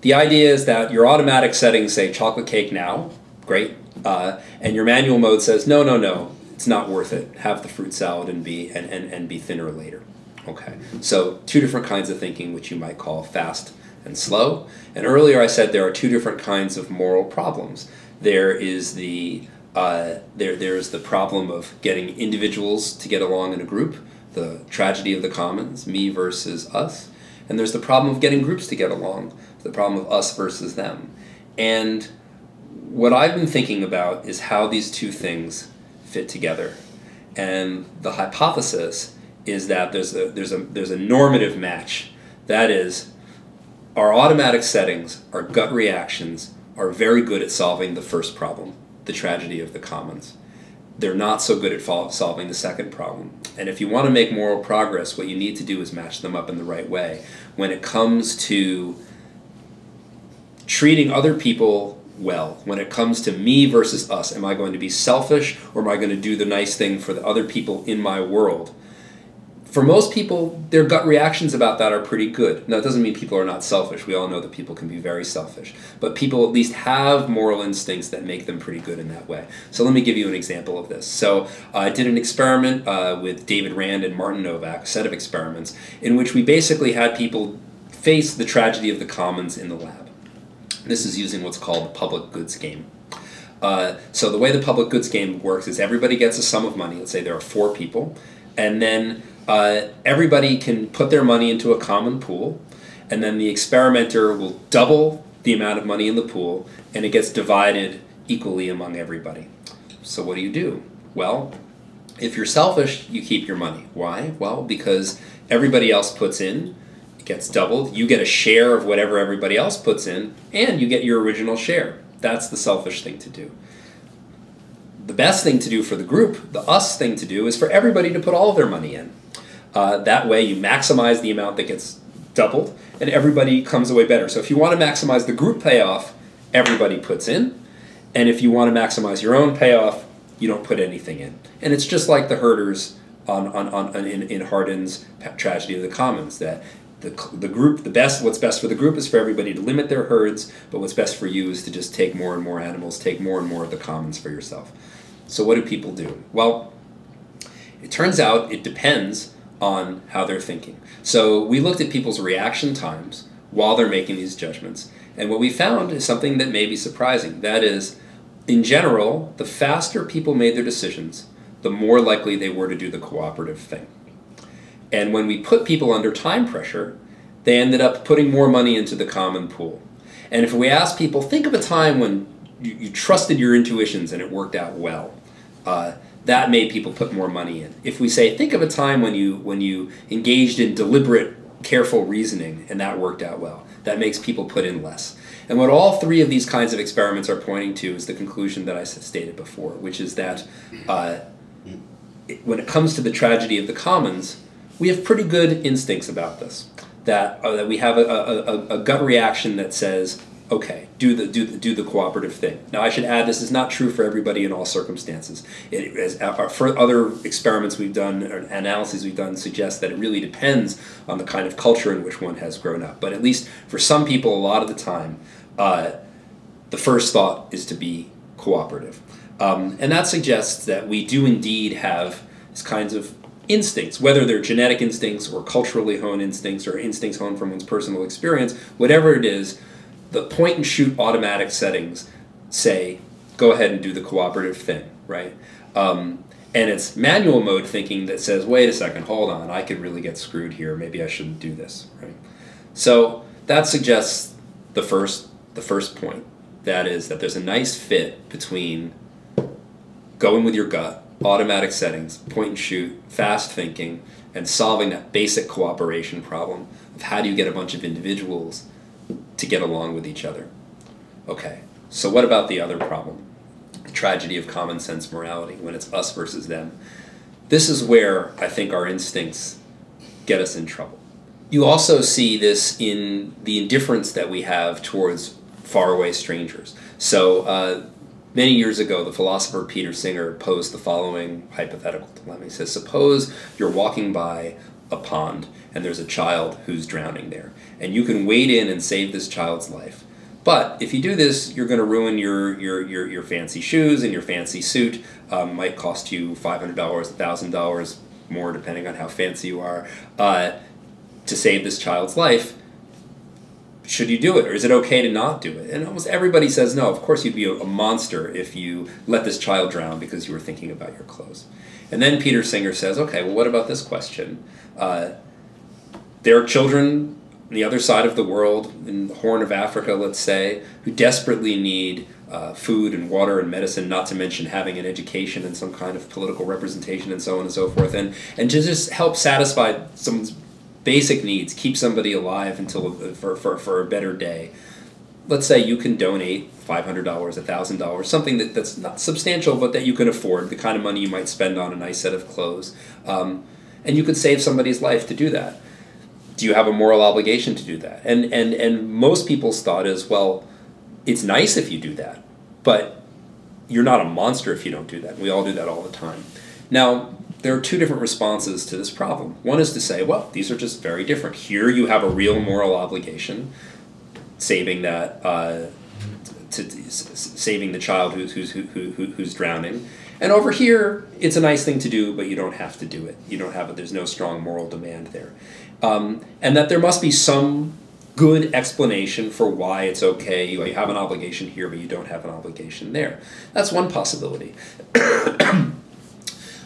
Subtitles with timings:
[0.00, 3.10] the idea is that your automatic settings say chocolate cake now,
[3.46, 7.36] great, uh, and your manual mode says no, no, no, it's not worth it.
[7.38, 10.02] Have the fruit salad and be and, and, and be thinner later.
[10.48, 13.72] Okay, so two different kinds of thinking, which you might call fast
[14.04, 14.68] and slow.
[14.94, 17.90] And earlier I said there are two different kinds of moral problems.
[18.20, 23.60] There is the uh, there, there's the problem of getting individuals to get along in
[23.60, 23.96] a group,
[24.32, 27.10] the tragedy of the commons, me versus us.
[27.46, 30.76] And there's the problem of getting groups to get along, the problem of us versus
[30.76, 31.14] them.
[31.58, 32.08] And
[32.88, 35.68] what I've been thinking about is how these two things
[36.06, 36.74] fit together.
[37.36, 39.14] And the hypothesis
[39.44, 42.12] is that there's a, there's a, there's a normative match.
[42.46, 43.12] That is,
[43.94, 48.74] our automatic settings, our gut reactions, are very good at solving the first problem
[49.06, 50.36] the tragedy of the commons.
[50.98, 51.82] they're not so good at
[52.12, 53.30] solving the second problem.
[53.58, 56.20] And if you want to make moral progress, what you need to do is match
[56.22, 57.24] them up in the right way.
[57.54, 58.96] When it comes to
[60.66, 64.78] treating other people well, when it comes to me versus us, am I going to
[64.78, 67.84] be selfish or am I going to do the nice thing for the other people
[67.84, 68.74] in my world?
[69.76, 72.66] For most people, their gut reactions about that are pretty good.
[72.66, 74.06] Now, it doesn't mean people are not selfish.
[74.06, 75.74] We all know that people can be very selfish.
[76.00, 79.46] But people at least have moral instincts that make them pretty good in that way.
[79.70, 81.06] So, let me give you an example of this.
[81.06, 85.04] So, uh, I did an experiment uh, with David Rand and Martin Nowak, a set
[85.04, 87.58] of experiments, in which we basically had people
[87.90, 90.08] face the tragedy of the commons in the lab.
[90.86, 92.86] This is using what's called the public goods game.
[93.60, 96.78] Uh, so, the way the public goods game works is everybody gets a sum of
[96.78, 96.96] money.
[96.96, 98.16] Let's say there are four people.
[98.56, 102.60] And then uh, everybody can put their money into a common pool,
[103.10, 107.10] and then the experimenter will double the amount of money in the pool, and it
[107.10, 109.48] gets divided equally among everybody.
[110.02, 110.82] So, what do you do?
[111.14, 111.52] Well,
[112.18, 113.86] if you're selfish, you keep your money.
[113.94, 114.32] Why?
[114.38, 116.74] Well, because everybody else puts in,
[117.18, 117.96] it gets doubled.
[117.96, 121.56] You get a share of whatever everybody else puts in, and you get your original
[121.56, 122.00] share.
[122.20, 123.50] That's the selfish thing to do
[125.06, 127.70] the best thing to do for the group, the us thing to do, is for
[127.70, 129.12] everybody to put all their money in.
[129.76, 132.00] Uh, that way, you maximize the amount that gets
[132.32, 134.26] doubled, and everybody comes away better.
[134.26, 136.14] So, if you want to maximize the group payoff,
[136.54, 137.60] everybody puts in.
[138.14, 140.06] And if you want to maximize your own payoff,
[140.38, 141.38] you don't put anything in.
[141.60, 142.96] And it's just like the herders
[143.28, 145.04] on, on, on, in, in Hardin's
[145.36, 146.64] Tragedy of the Commons that
[147.00, 149.90] the, the group, the best, what's best for the group is for everybody to limit
[149.90, 152.98] their herds, but what's best for you is to just take more and more animals,
[152.98, 154.72] take more and more of the commons for yourself.
[155.26, 156.24] So, what do people do?
[156.32, 156.72] Well,
[157.82, 160.80] it turns out it depends on how they're thinking.
[161.02, 164.90] So we looked at people's reaction times while they're making these judgments.
[165.16, 167.40] And what we found is something that may be surprising.
[167.40, 167.98] That is,
[168.46, 171.26] in general, the faster people made their decisions,
[171.62, 173.86] the more likely they were to do the cooperative thing.
[174.92, 176.98] And when we put people under time pressure,
[177.44, 179.80] they ended up putting more money into the common pool.
[180.30, 182.26] And if we ask people, think of a time when
[182.60, 185.14] you, you trusted your intuitions and it worked out well.
[185.64, 185.92] Uh,
[186.26, 187.74] that made people put more money in.
[187.82, 192.04] If we say, think of a time when you when you engaged in deliberate, careful
[192.04, 195.16] reasoning and that worked out well, that makes people put in less.
[195.48, 198.64] And what all three of these kinds of experiments are pointing to is the conclusion
[198.66, 200.46] that I stated before, which is that
[200.88, 201.20] uh,
[202.44, 204.42] when it comes to the tragedy of the commons,
[204.80, 206.68] we have pretty good instincts about this.
[207.04, 211.26] That, uh, that we have a, a, a, gut reaction that says, okay, do the
[211.26, 212.58] do the, do the cooperative thing.
[212.72, 215.42] Now, I should add this is not true for everybody in all circumstances.
[215.70, 219.98] It, as, uh, for other experiments we've done or analyses we've done suggest that it
[219.98, 223.00] really depends on the kind of culture in which one has grown up.
[223.00, 225.18] But at least for some people, a lot of the time,
[225.58, 225.92] uh,
[226.70, 229.00] the first thought is to be cooperative,
[229.40, 233.14] um, and that suggests that we do indeed have these kinds of
[233.48, 238.02] instincts, whether they're genetic instincts or culturally honed instincts or instincts honed from one's personal
[238.02, 239.60] experience, whatever it is
[240.10, 242.10] the point and shoot automatic settings
[242.50, 243.00] say
[243.36, 245.34] go ahead and do the cooperative thing, right?
[245.74, 249.78] Um, and it's manual mode thinking that says, wait a second, hold on, I could
[249.78, 250.74] really get screwed here.
[250.74, 252.14] Maybe I shouldn't do this, right?
[252.72, 254.34] So that suggests
[254.74, 256.24] the first the first point.
[256.64, 258.92] That is that there's a nice fit between
[260.18, 264.02] going with your gut, automatic settings, point and shoot, fast thinking,
[264.34, 268.66] and solving that basic cooperation problem of how do you get a bunch of individuals
[269.36, 270.48] to get along with each other.
[271.28, 273.24] Okay, so what about the other problem?
[273.84, 276.72] The tragedy of common sense morality, when it's us versus them.
[277.48, 279.58] This is where I think our instincts
[280.26, 280.98] get us in trouble.
[281.50, 286.74] You also see this in the indifference that we have towards faraway strangers.
[286.98, 287.86] So, uh,
[288.34, 292.44] many years ago, the philosopher Peter Singer posed the following hypothetical dilemma.
[292.44, 294.56] He says, Suppose you're walking by
[294.90, 297.52] a pond and there's a child who's drowning there.
[297.80, 300.04] And you can wade in and save this child's life.
[300.46, 304.04] But if you do this, you're going to ruin your, your, your, your fancy shoes
[304.04, 305.04] and your fancy suit.
[305.28, 307.96] Um, might cost you $500, $1,000
[308.28, 309.88] more, depending on how fancy you are,
[310.20, 310.52] uh,
[311.26, 312.54] to save this child's life.
[313.84, 315.70] Should you do it, or is it okay to not do it?
[315.70, 316.90] And almost everybody says no.
[316.90, 320.32] Of course, you'd be a, a monster if you let this child drown because you
[320.32, 321.46] were thinking about your clothes.
[321.90, 324.44] And then Peter Singer says, okay, well, what about this question?
[324.76, 325.10] Uh,
[326.22, 329.94] there are children on the other side of the world, in the Horn of Africa,
[329.94, 334.78] let's say, who desperately need uh, food and water and medicine, not to mention having
[334.78, 338.14] an education and some kind of political representation and so on and so forth, and,
[338.36, 340.26] and to just help satisfy some
[340.82, 344.50] basic needs, keep somebody alive until for, for, for a better day.
[345.28, 349.94] let's say you can donate $500, $1,000, something that, that's not substantial, but that you
[349.94, 352.74] can afford, the kind of money you might spend on a nice set of clothes.
[353.04, 353.44] Um,
[353.84, 355.60] and you could save somebody's life to do that.
[356.36, 358.02] Do you have a moral obligation to do that?
[358.04, 360.46] And, and, and most people's thought is, well,
[361.06, 362.22] it's nice if you do that,
[362.62, 363.02] but
[363.68, 365.18] you're not a monster if you don't do that.
[365.18, 366.24] We all do that all the time.
[366.70, 369.36] Now, there are two different responses to this problem.
[369.42, 371.36] One is to say, well, these are just very different.
[371.36, 373.52] Here you have a real moral obligation,
[374.38, 375.66] saving that, uh,
[376.50, 379.88] to, saving the child who's, who's, who, who, who's drowning.
[380.20, 383.06] And over here, it's a nice thing to do, but you don't have to do
[383.06, 383.16] it.
[383.28, 383.76] You don't have it.
[383.76, 385.32] There's no strong moral demand there.
[385.82, 387.74] Um, and that there must be some
[388.16, 390.46] good explanation for why it's okay.
[390.46, 393.20] You have an obligation here, but you don't have an obligation there.
[393.52, 394.54] That's one possibility.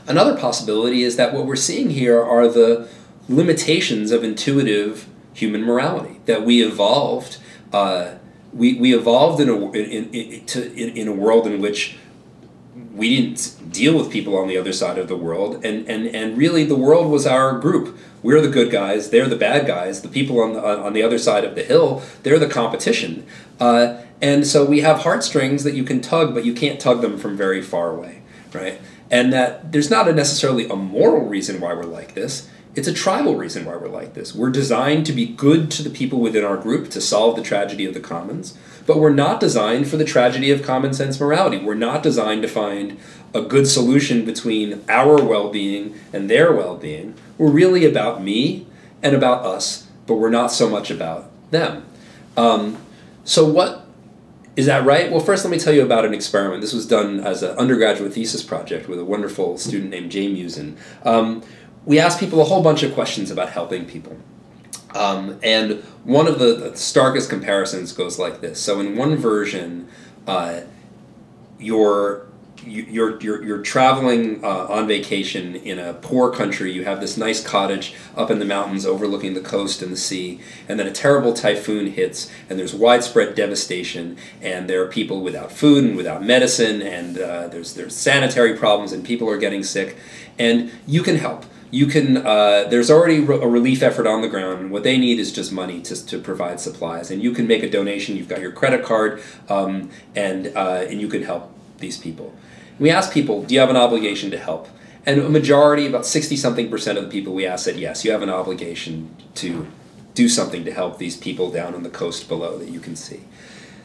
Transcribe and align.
Another 0.06 0.36
possibility 0.36 1.02
is 1.02 1.16
that 1.16 1.34
what 1.34 1.46
we're 1.46 1.56
seeing 1.56 1.90
here 1.90 2.22
are 2.22 2.48
the 2.48 2.88
limitations 3.28 4.12
of 4.12 4.24
intuitive 4.24 5.08
human 5.34 5.62
morality, 5.62 6.20
that 6.26 6.44
we 6.44 6.62
evolved. 6.64 7.38
Uh, 7.72 8.14
we, 8.52 8.74
we 8.74 8.94
evolved 8.94 9.40
in 9.40 9.48
a, 9.48 9.70
in, 9.72 10.10
in, 10.10 10.46
to, 10.46 10.72
in, 10.72 10.96
in 10.96 11.08
a 11.08 11.12
world 11.12 11.46
in 11.46 11.60
which 11.60 11.96
we 12.94 13.16
didn't 13.16 13.72
deal 13.72 13.96
with 13.96 14.10
people 14.10 14.36
on 14.36 14.48
the 14.48 14.56
other 14.56 14.72
side 14.72 14.98
of 14.98 15.08
the 15.08 15.16
world, 15.16 15.64
and, 15.64 15.88
and, 15.88 16.06
and 16.08 16.36
really 16.36 16.64
the 16.64 16.76
world 16.76 17.10
was 17.10 17.26
our 17.26 17.58
group. 17.58 17.96
We're 18.22 18.40
the 18.40 18.48
good 18.48 18.70
guys, 18.70 19.10
they're 19.10 19.28
the 19.28 19.36
bad 19.36 19.66
guys. 19.66 20.02
The 20.02 20.08
people 20.08 20.40
on 20.40 20.52
the, 20.52 20.62
on 20.62 20.92
the 20.92 21.02
other 21.02 21.18
side 21.18 21.44
of 21.44 21.54
the 21.54 21.62
hill, 21.62 22.02
they're 22.22 22.38
the 22.38 22.48
competition. 22.48 23.26
Uh, 23.58 24.02
and 24.20 24.46
so 24.46 24.64
we 24.64 24.80
have 24.80 25.00
heartstrings 25.00 25.64
that 25.64 25.74
you 25.74 25.84
can 25.84 26.00
tug, 26.00 26.34
but 26.34 26.44
you 26.44 26.52
can't 26.52 26.78
tug 26.78 27.00
them 27.00 27.16
from 27.16 27.36
very 27.36 27.62
far 27.62 27.90
away, 27.90 28.22
right? 28.52 28.80
And 29.10 29.32
that 29.32 29.72
there's 29.72 29.90
not 29.90 30.08
a 30.08 30.12
necessarily 30.12 30.68
a 30.68 30.76
moral 30.76 31.26
reason 31.26 31.60
why 31.60 31.72
we're 31.72 31.84
like 31.84 32.14
this. 32.14 32.48
It's 32.76 32.86
a 32.86 32.92
tribal 32.92 33.34
reason 33.34 33.64
why 33.64 33.76
we're 33.76 33.88
like 33.88 34.14
this. 34.14 34.34
We're 34.34 34.50
designed 34.50 35.06
to 35.06 35.12
be 35.12 35.26
good 35.26 35.70
to 35.72 35.82
the 35.82 35.90
people 35.90 36.20
within 36.20 36.44
our 36.44 36.56
group 36.56 36.90
to 36.90 37.00
solve 37.00 37.34
the 37.34 37.42
tragedy 37.42 37.84
of 37.84 37.94
the 37.94 38.00
commons, 38.00 38.56
but 38.90 38.98
we're 38.98 39.10
not 39.10 39.38
designed 39.38 39.86
for 39.86 39.96
the 39.96 40.04
tragedy 40.04 40.50
of 40.50 40.64
common 40.64 40.92
sense 40.92 41.20
morality. 41.20 41.58
We're 41.58 41.74
not 41.74 42.02
designed 42.02 42.42
to 42.42 42.48
find 42.48 42.98
a 43.32 43.40
good 43.40 43.68
solution 43.68 44.24
between 44.24 44.82
our 44.88 45.22
well 45.22 45.48
being 45.48 45.94
and 46.12 46.28
their 46.28 46.52
well 46.52 46.76
being. 46.76 47.14
We're 47.38 47.52
really 47.52 47.84
about 47.84 48.20
me 48.20 48.66
and 49.00 49.14
about 49.14 49.46
us, 49.46 49.86
but 50.08 50.16
we're 50.16 50.28
not 50.28 50.50
so 50.50 50.68
much 50.68 50.90
about 50.90 51.30
them. 51.52 51.84
Um, 52.36 52.78
so, 53.22 53.48
what 53.48 53.86
is 54.56 54.66
that 54.66 54.84
right? 54.84 55.08
Well, 55.08 55.20
first, 55.20 55.44
let 55.44 55.52
me 55.52 55.58
tell 55.60 55.72
you 55.72 55.84
about 55.84 56.04
an 56.04 56.12
experiment. 56.12 56.60
This 56.60 56.72
was 56.72 56.84
done 56.84 57.20
as 57.20 57.44
an 57.44 57.56
undergraduate 57.58 58.12
thesis 58.12 58.42
project 58.42 58.88
with 58.88 58.98
a 58.98 59.04
wonderful 59.04 59.56
student 59.56 59.90
named 59.90 60.10
Jay 60.10 60.26
Musen. 60.26 60.76
Um, 61.04 61.44
we 61.84 62.00
asked 62.00 62.18
people 62.18 62.40
a 62.40 62.44
whole 62.44 62.64
bunch 62.64 62.82
of 62.82 62.92
questions 62.92 63.30
about 63.30 63.50
helping 63.50 63.86
people. 63.86 64.18
Um, 64.94 65.38
and 65.42 65.82
one 66.04 66.26
of 66.26 66.38
the, 66.38 66.76
starkest 66.76 67.30
comparisons 67.30 67.92
goes 67.92 68.18
like 68.18 68.40
this. 68.40 68.60
So, 68.60 68.80
in 68.80 68.96
one 68.96 69.16
version, 69.16 69.88
uh, 70.26 70.62
you're 71.58 72.26
you're, 72.66 73.20
you're, 73.20 73.42
you're 73.42 73.62
traveling 73.62 74.44
uh, 74.44 74.66
on 74.66 74.86
vacation 74.86 75.56
in 75.56 75.78
a 75.78 75.94
poor 75.94 76.30
country. 76.30 76.72
You 76.72 76.84
have 76.84 77.00
this 77.00 77.16
nice 77.16 77.42
cottage 77.42 77.94
up 78.16 78.30
in 78.30 78.38
the 78.38 78.44
mountains 78.44 78.84
overlooking 78.84 79.34
the 79.34 79.40
coast 79.40 79.82
and 79.82 79.92
the 79.92 79.96
sea, 79.96 80.40
and 80.68 80.78
then 80.78 80.86
a 80.86 80.92
terrible 80.92 81.32
typhoon 81.32 81.86
hits, 81.86 82.30
and 82.48 82.58
there's 82.58 82.74
widespread 82.74 83.34
devastation, 83.34 84.16
and 84.42 84.68
there 84.68 84.82
are 84.82 84.88
people 84.88 85.22
without 85.22 85.52
food 85.52 85.84
and 85.84 85.96
without 85.96 86.22
medicine, 86.22 86.82
and 86.82 87.18
uh, 87.18 87.48
there's, 87.48 87.74
there's 87.74 87.94
sanitary 87.94 88.56
problems, 88.56 88.92
and 88.92 89.04
people 89.04 89.28
are 89.28 89.38
getting 89.38 89.62
sick, 89.62 89.96
and 90.38 90.70
you 90.86 91.02
can 91.02 91.16
help 91.16 91.44
you 91.70 91.86
can 91.86 92.18
uh, 92.18 92.64
there's 92.68 92.90
already 92.90 93.18
a 93.18 93.46
relief 93.46 93.82
effort 93.82 94.06
on 94.06 94.22
the 94.22 94.28
ground. 94.28 94.70
What 94.70 94.82
they 94.82 94.98
need 94.98 95.18
is 95.18 95.32
just 95.32 95.52
money 95.52 95.80
to, 95.82 96.06
to 96.06 96.18
provide 96.18 96.60
supplies. 96.60 97.10
And 97.10 97.22
you 97.22 97.32
can 97.32 97.46
make 97.46 97.62
a 97.62 97.70
donation. 97.70 98.16
You've 98.16 98.28
got 98.28 98.40
your 98.40 98.52
credit 98.52 98.84
card 98.84 99.22
um, 99.48 99.90
and 100.14 100.48
uh, 100.56 100.84
and 100.88 101.00
you 101.00 101.08
can 101.08 101.22
help 101.22 101.54
these 101.78 101.96
people. 101.96 102.34
We 102.78 102.90
asked 102.90 103.12
people 103.12 103.42
do 103.42 103.54
you 103.54 103.60
have 103.60 103.70
an 103.70 103.76
obligation 103.76 104.30
to 104.30 104.38
help? 104.38 104.68
And 105.06 105.20
a 105.20 105.30
majority 105.30 105.86
about 105.86 106.04
60 106.04 106.36
something 106.36 106.70
percent 106.70 106.98
of 106.98 107.04
the 107.04 107.10
people 107.10 107.32
we 107.32 107.46
asked 107.46 107.64
said 107.64 107.76
yes 107.76 108.04
you 108.04 108.12
have 108.12 108.22
an 108.22 108.28
obligation 108.28 109.14
to 109.36 109.66
do 110.14 110.28
something 110.28 110.64
to 110.64 110.72
help 110.72 110.98
these 110.98 111.16
people 111.16 111.50
down 111.50 111.74
on 111.74 111.82
the 111.82 111.88
coast 111.88 112.28
below 112.28 112.58
that 112.58 112.68
you 112.68 112.80
can 112.80 112.96
see. 112.96 113.20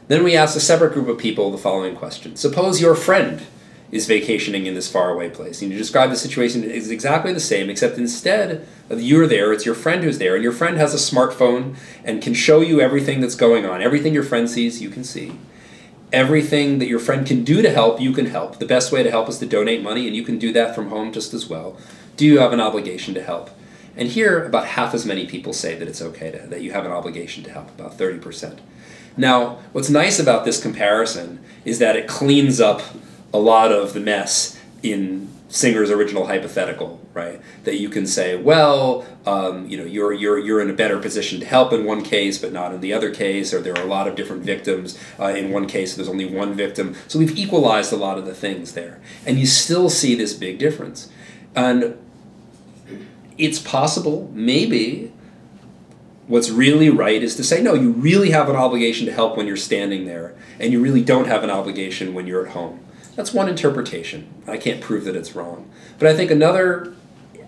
Then 0.08 0.24
we 0.24 0.36
asked 0.36 0.56
a 0.56 0.60
separate 0.60 0.94
group 0.94 1.08
of 1.08 1.18
people 1.18 1.52
the 1.52 1.58
following 1.58 1.96
question. 1.96 2.36
Suppose 2.36 2.82
your 2.82 2.96
friend 2.96 3.46
is 3.92 4.08
vacationing 4.08 4.66
in 4.66 4.74
this 4.74 4.92
faraway 4.92 5.30
place. 5.30 5.62
And 5.62 5.72
you 5.72 5.78
describe 5.78 6.10
the 6.10 6.16
situation 6.16 6.64
is 6.64 6.90
exactly 6.90 7.34
the 7.34 7.40
same, 7.40 7.70
except 7.70 7.98
instead 7.98 8.68
of 8.90 9.02
you're 9.02 9.28
there, 9.28 9.54
it's 9.54 9.66
your 9.66 9.76
friend 9.76 10.04
who's 10.04 10.18
there, 10.18 10.36
and 10.36 10.44
your 10.44 10.52
friend 10.52 10.78
has 10.78 10.94
a 10.94 11.16
smartphone 11.16 11.76
and 12.04 12.22
can 12.22 12.34
show 12.34 12.62
you 12.62 12.82
everything 12.82 13.22
that's 13.22 13.36
going 13.36 13.66
on. 13.66 13.82
Everything 13.82 14.14
your 14.14 14.24
friend 14.24 14.50
sees, 14.50 14.82
you 14.82 14.90
can 14.90 15.04
see. 15.04 15.34
Everything 16.12 16.80
that 16.80 16.88
your 16.88 17.00
friend 17.00 17.26
can 17.26 17.44
do 17.44 17.62
to 17.62 17.70
help, 17.70 18.00
you 18.00 18.12
can 18.12 18.28
help. 18.28 18.60
The 18.60 18.66
best 18.66 18.92
way 18.92 19.04
to 19.04 19.12
help 19.12 19.30
is 19.30 19.40
to 19.40 19.46
donate 19.46 19.84
money, 19.84 20.08
and 20.08 20.16
you 20.16 20.24
can 20.24 20.40
do 20.40 20.52
that 20.54 20.76
from 20.76 20.90
home 20.90 21.12
just 21.12 21.34
as 21.34 21.48
well. 21.48 21.78
Do 22.18 22.26
you 22.26 22.40
have 22.40 22.54
an 22.54 22.62
obligation 22.62 23.14
to 23.16 23.24
help? 23.24 23.50
And 23.98 24.10
here, 24.10 24.44
about 24.44 24.68
half 24.68 24.94
as 24.94 25.06
many 25.06 25.26
people 25.26 25.54
say 25.54 25.76
that 25.76 25.88
it's 25.88 26.02
okay 26.02 26.32
to, 26.32 26.40
that 26.48 26.62
you 26.62 26.72
have 26.72 26.86
an 26.86 26.92
obligation 26.92 27.44
to 27.46 27.52
help, 27.52 27.70
about 27.70 27.98
30%. 27.98 28.60
Now, 29.18 29.60
what's 29.72 29.90
nice 29.90 30.20
about 30.20 30.44
this 30.44 30.62
comparison 30.62 31.40
is 31.64 31.80
that 31.80 31.96
it 31.96 32.08
cleans 32.08 32.60
up 32.60 32.82
a 33.36 33.38
lot 33.38 33.72
of 33.72 33.94
the 33.94 34.00
mess 34.00 34.58
in 34.82 35.28
Singer's 35.50 35.92
original 35.92 36.26
hypothetical, 36.26 37.00
right? 37.14 37.42
That 37.66 37.76
you 37.76 37.90
can 37.90 38.08
say, 38.08 38.36
well, 38.36 39.06
um, 39.26 39.68
you 39.68 39.78
know, 39.78 39.84
you're 39.84 40.14
you're 40.14 40.40
you're 40.40 40.62
in 40.62 40.70
a 40.70 40.74
better 40.74 41.00
position 41.00 41.40
to 41.42 41.46
help 41.46 41.74
in 41.74 41.86
one 41.86 42.02
case, 42.02 42.38
but 42.38 42.54
not 42.54 42.74
in 42.74 42.82
the 42.82 42.94
other 42.94 43.14
case, 43.14 43.54
or 43.54 43.62
there 43.62 43.78
are 43.78 43.84
a 43.84 43.88
lot 43.88 44.08
of 44.08 44.16
different 44.16 44.44
victims 44.44 44.98
uh, 45.20 45.28
in 45.28 45.52
one 45.52 45.68
case. 45.68 45.96
There's 45.96 46.10
only 46.10 46.26
one 46.26 46.54
victim, 46.54 46.96
so 47.08 47.20
we've 47.20 47.38
equalized 47.38 47.92
a 47.92 47.98
lot 47.98 48.18
of 48.18 48.26
the 48.26 48.34
things 48.34 48.74
there, 48.74 49.02
and 49.26 49.38
you 49.38 49.46
still 49.46 49.90
see 49.90 50.16
this 50.16 50.34
big 50.34 50.58
difference, 50.58 51.10
and 51.56 51.98
it's 53.38 53.60
possible, 53.60 54.32
maybe. 54.34 55.12
What's 56.28 56.50
really 56.50 56.90
right 56.90 57.22
is 57.22 57.36
to 57.36 57.44
say, 57.44 57.62
no, 57.62 57.76
you 57.76 57.92
really 57.92 58.32
have 58.32 58.50
an 58.50 58.56
obligation 58.56 59.06
to 59.06 59.14
help 59.14 59.38
when 59.38 59.46
you're 59.46 59.56
standing 59.56 60.06
there, 60.06 60.34
and 60.60 60.74
you 60.74 60.82
really 60.82 61.04
don't 61.04 61.28
have 61.28 61.44
an 61.44 61.52
obligation 61.52 62.16
when 62.16 62.26
you're 62.26 62.48
at 62.48 62.54
home 62.54 62.85
that's 63.16 63.34
one 63.34 63.48
interpretation. 63.48 64.28
I 64.46 64.58
can't 64.58 64.82
prove 64.82 65.06
that 65.06 65.16
it's 65.16 65.36
wrong. 65.36 65.70
But 65.98 66.10
I 66.10 66.16
think 66.16 66.32
another, 66.32 66.94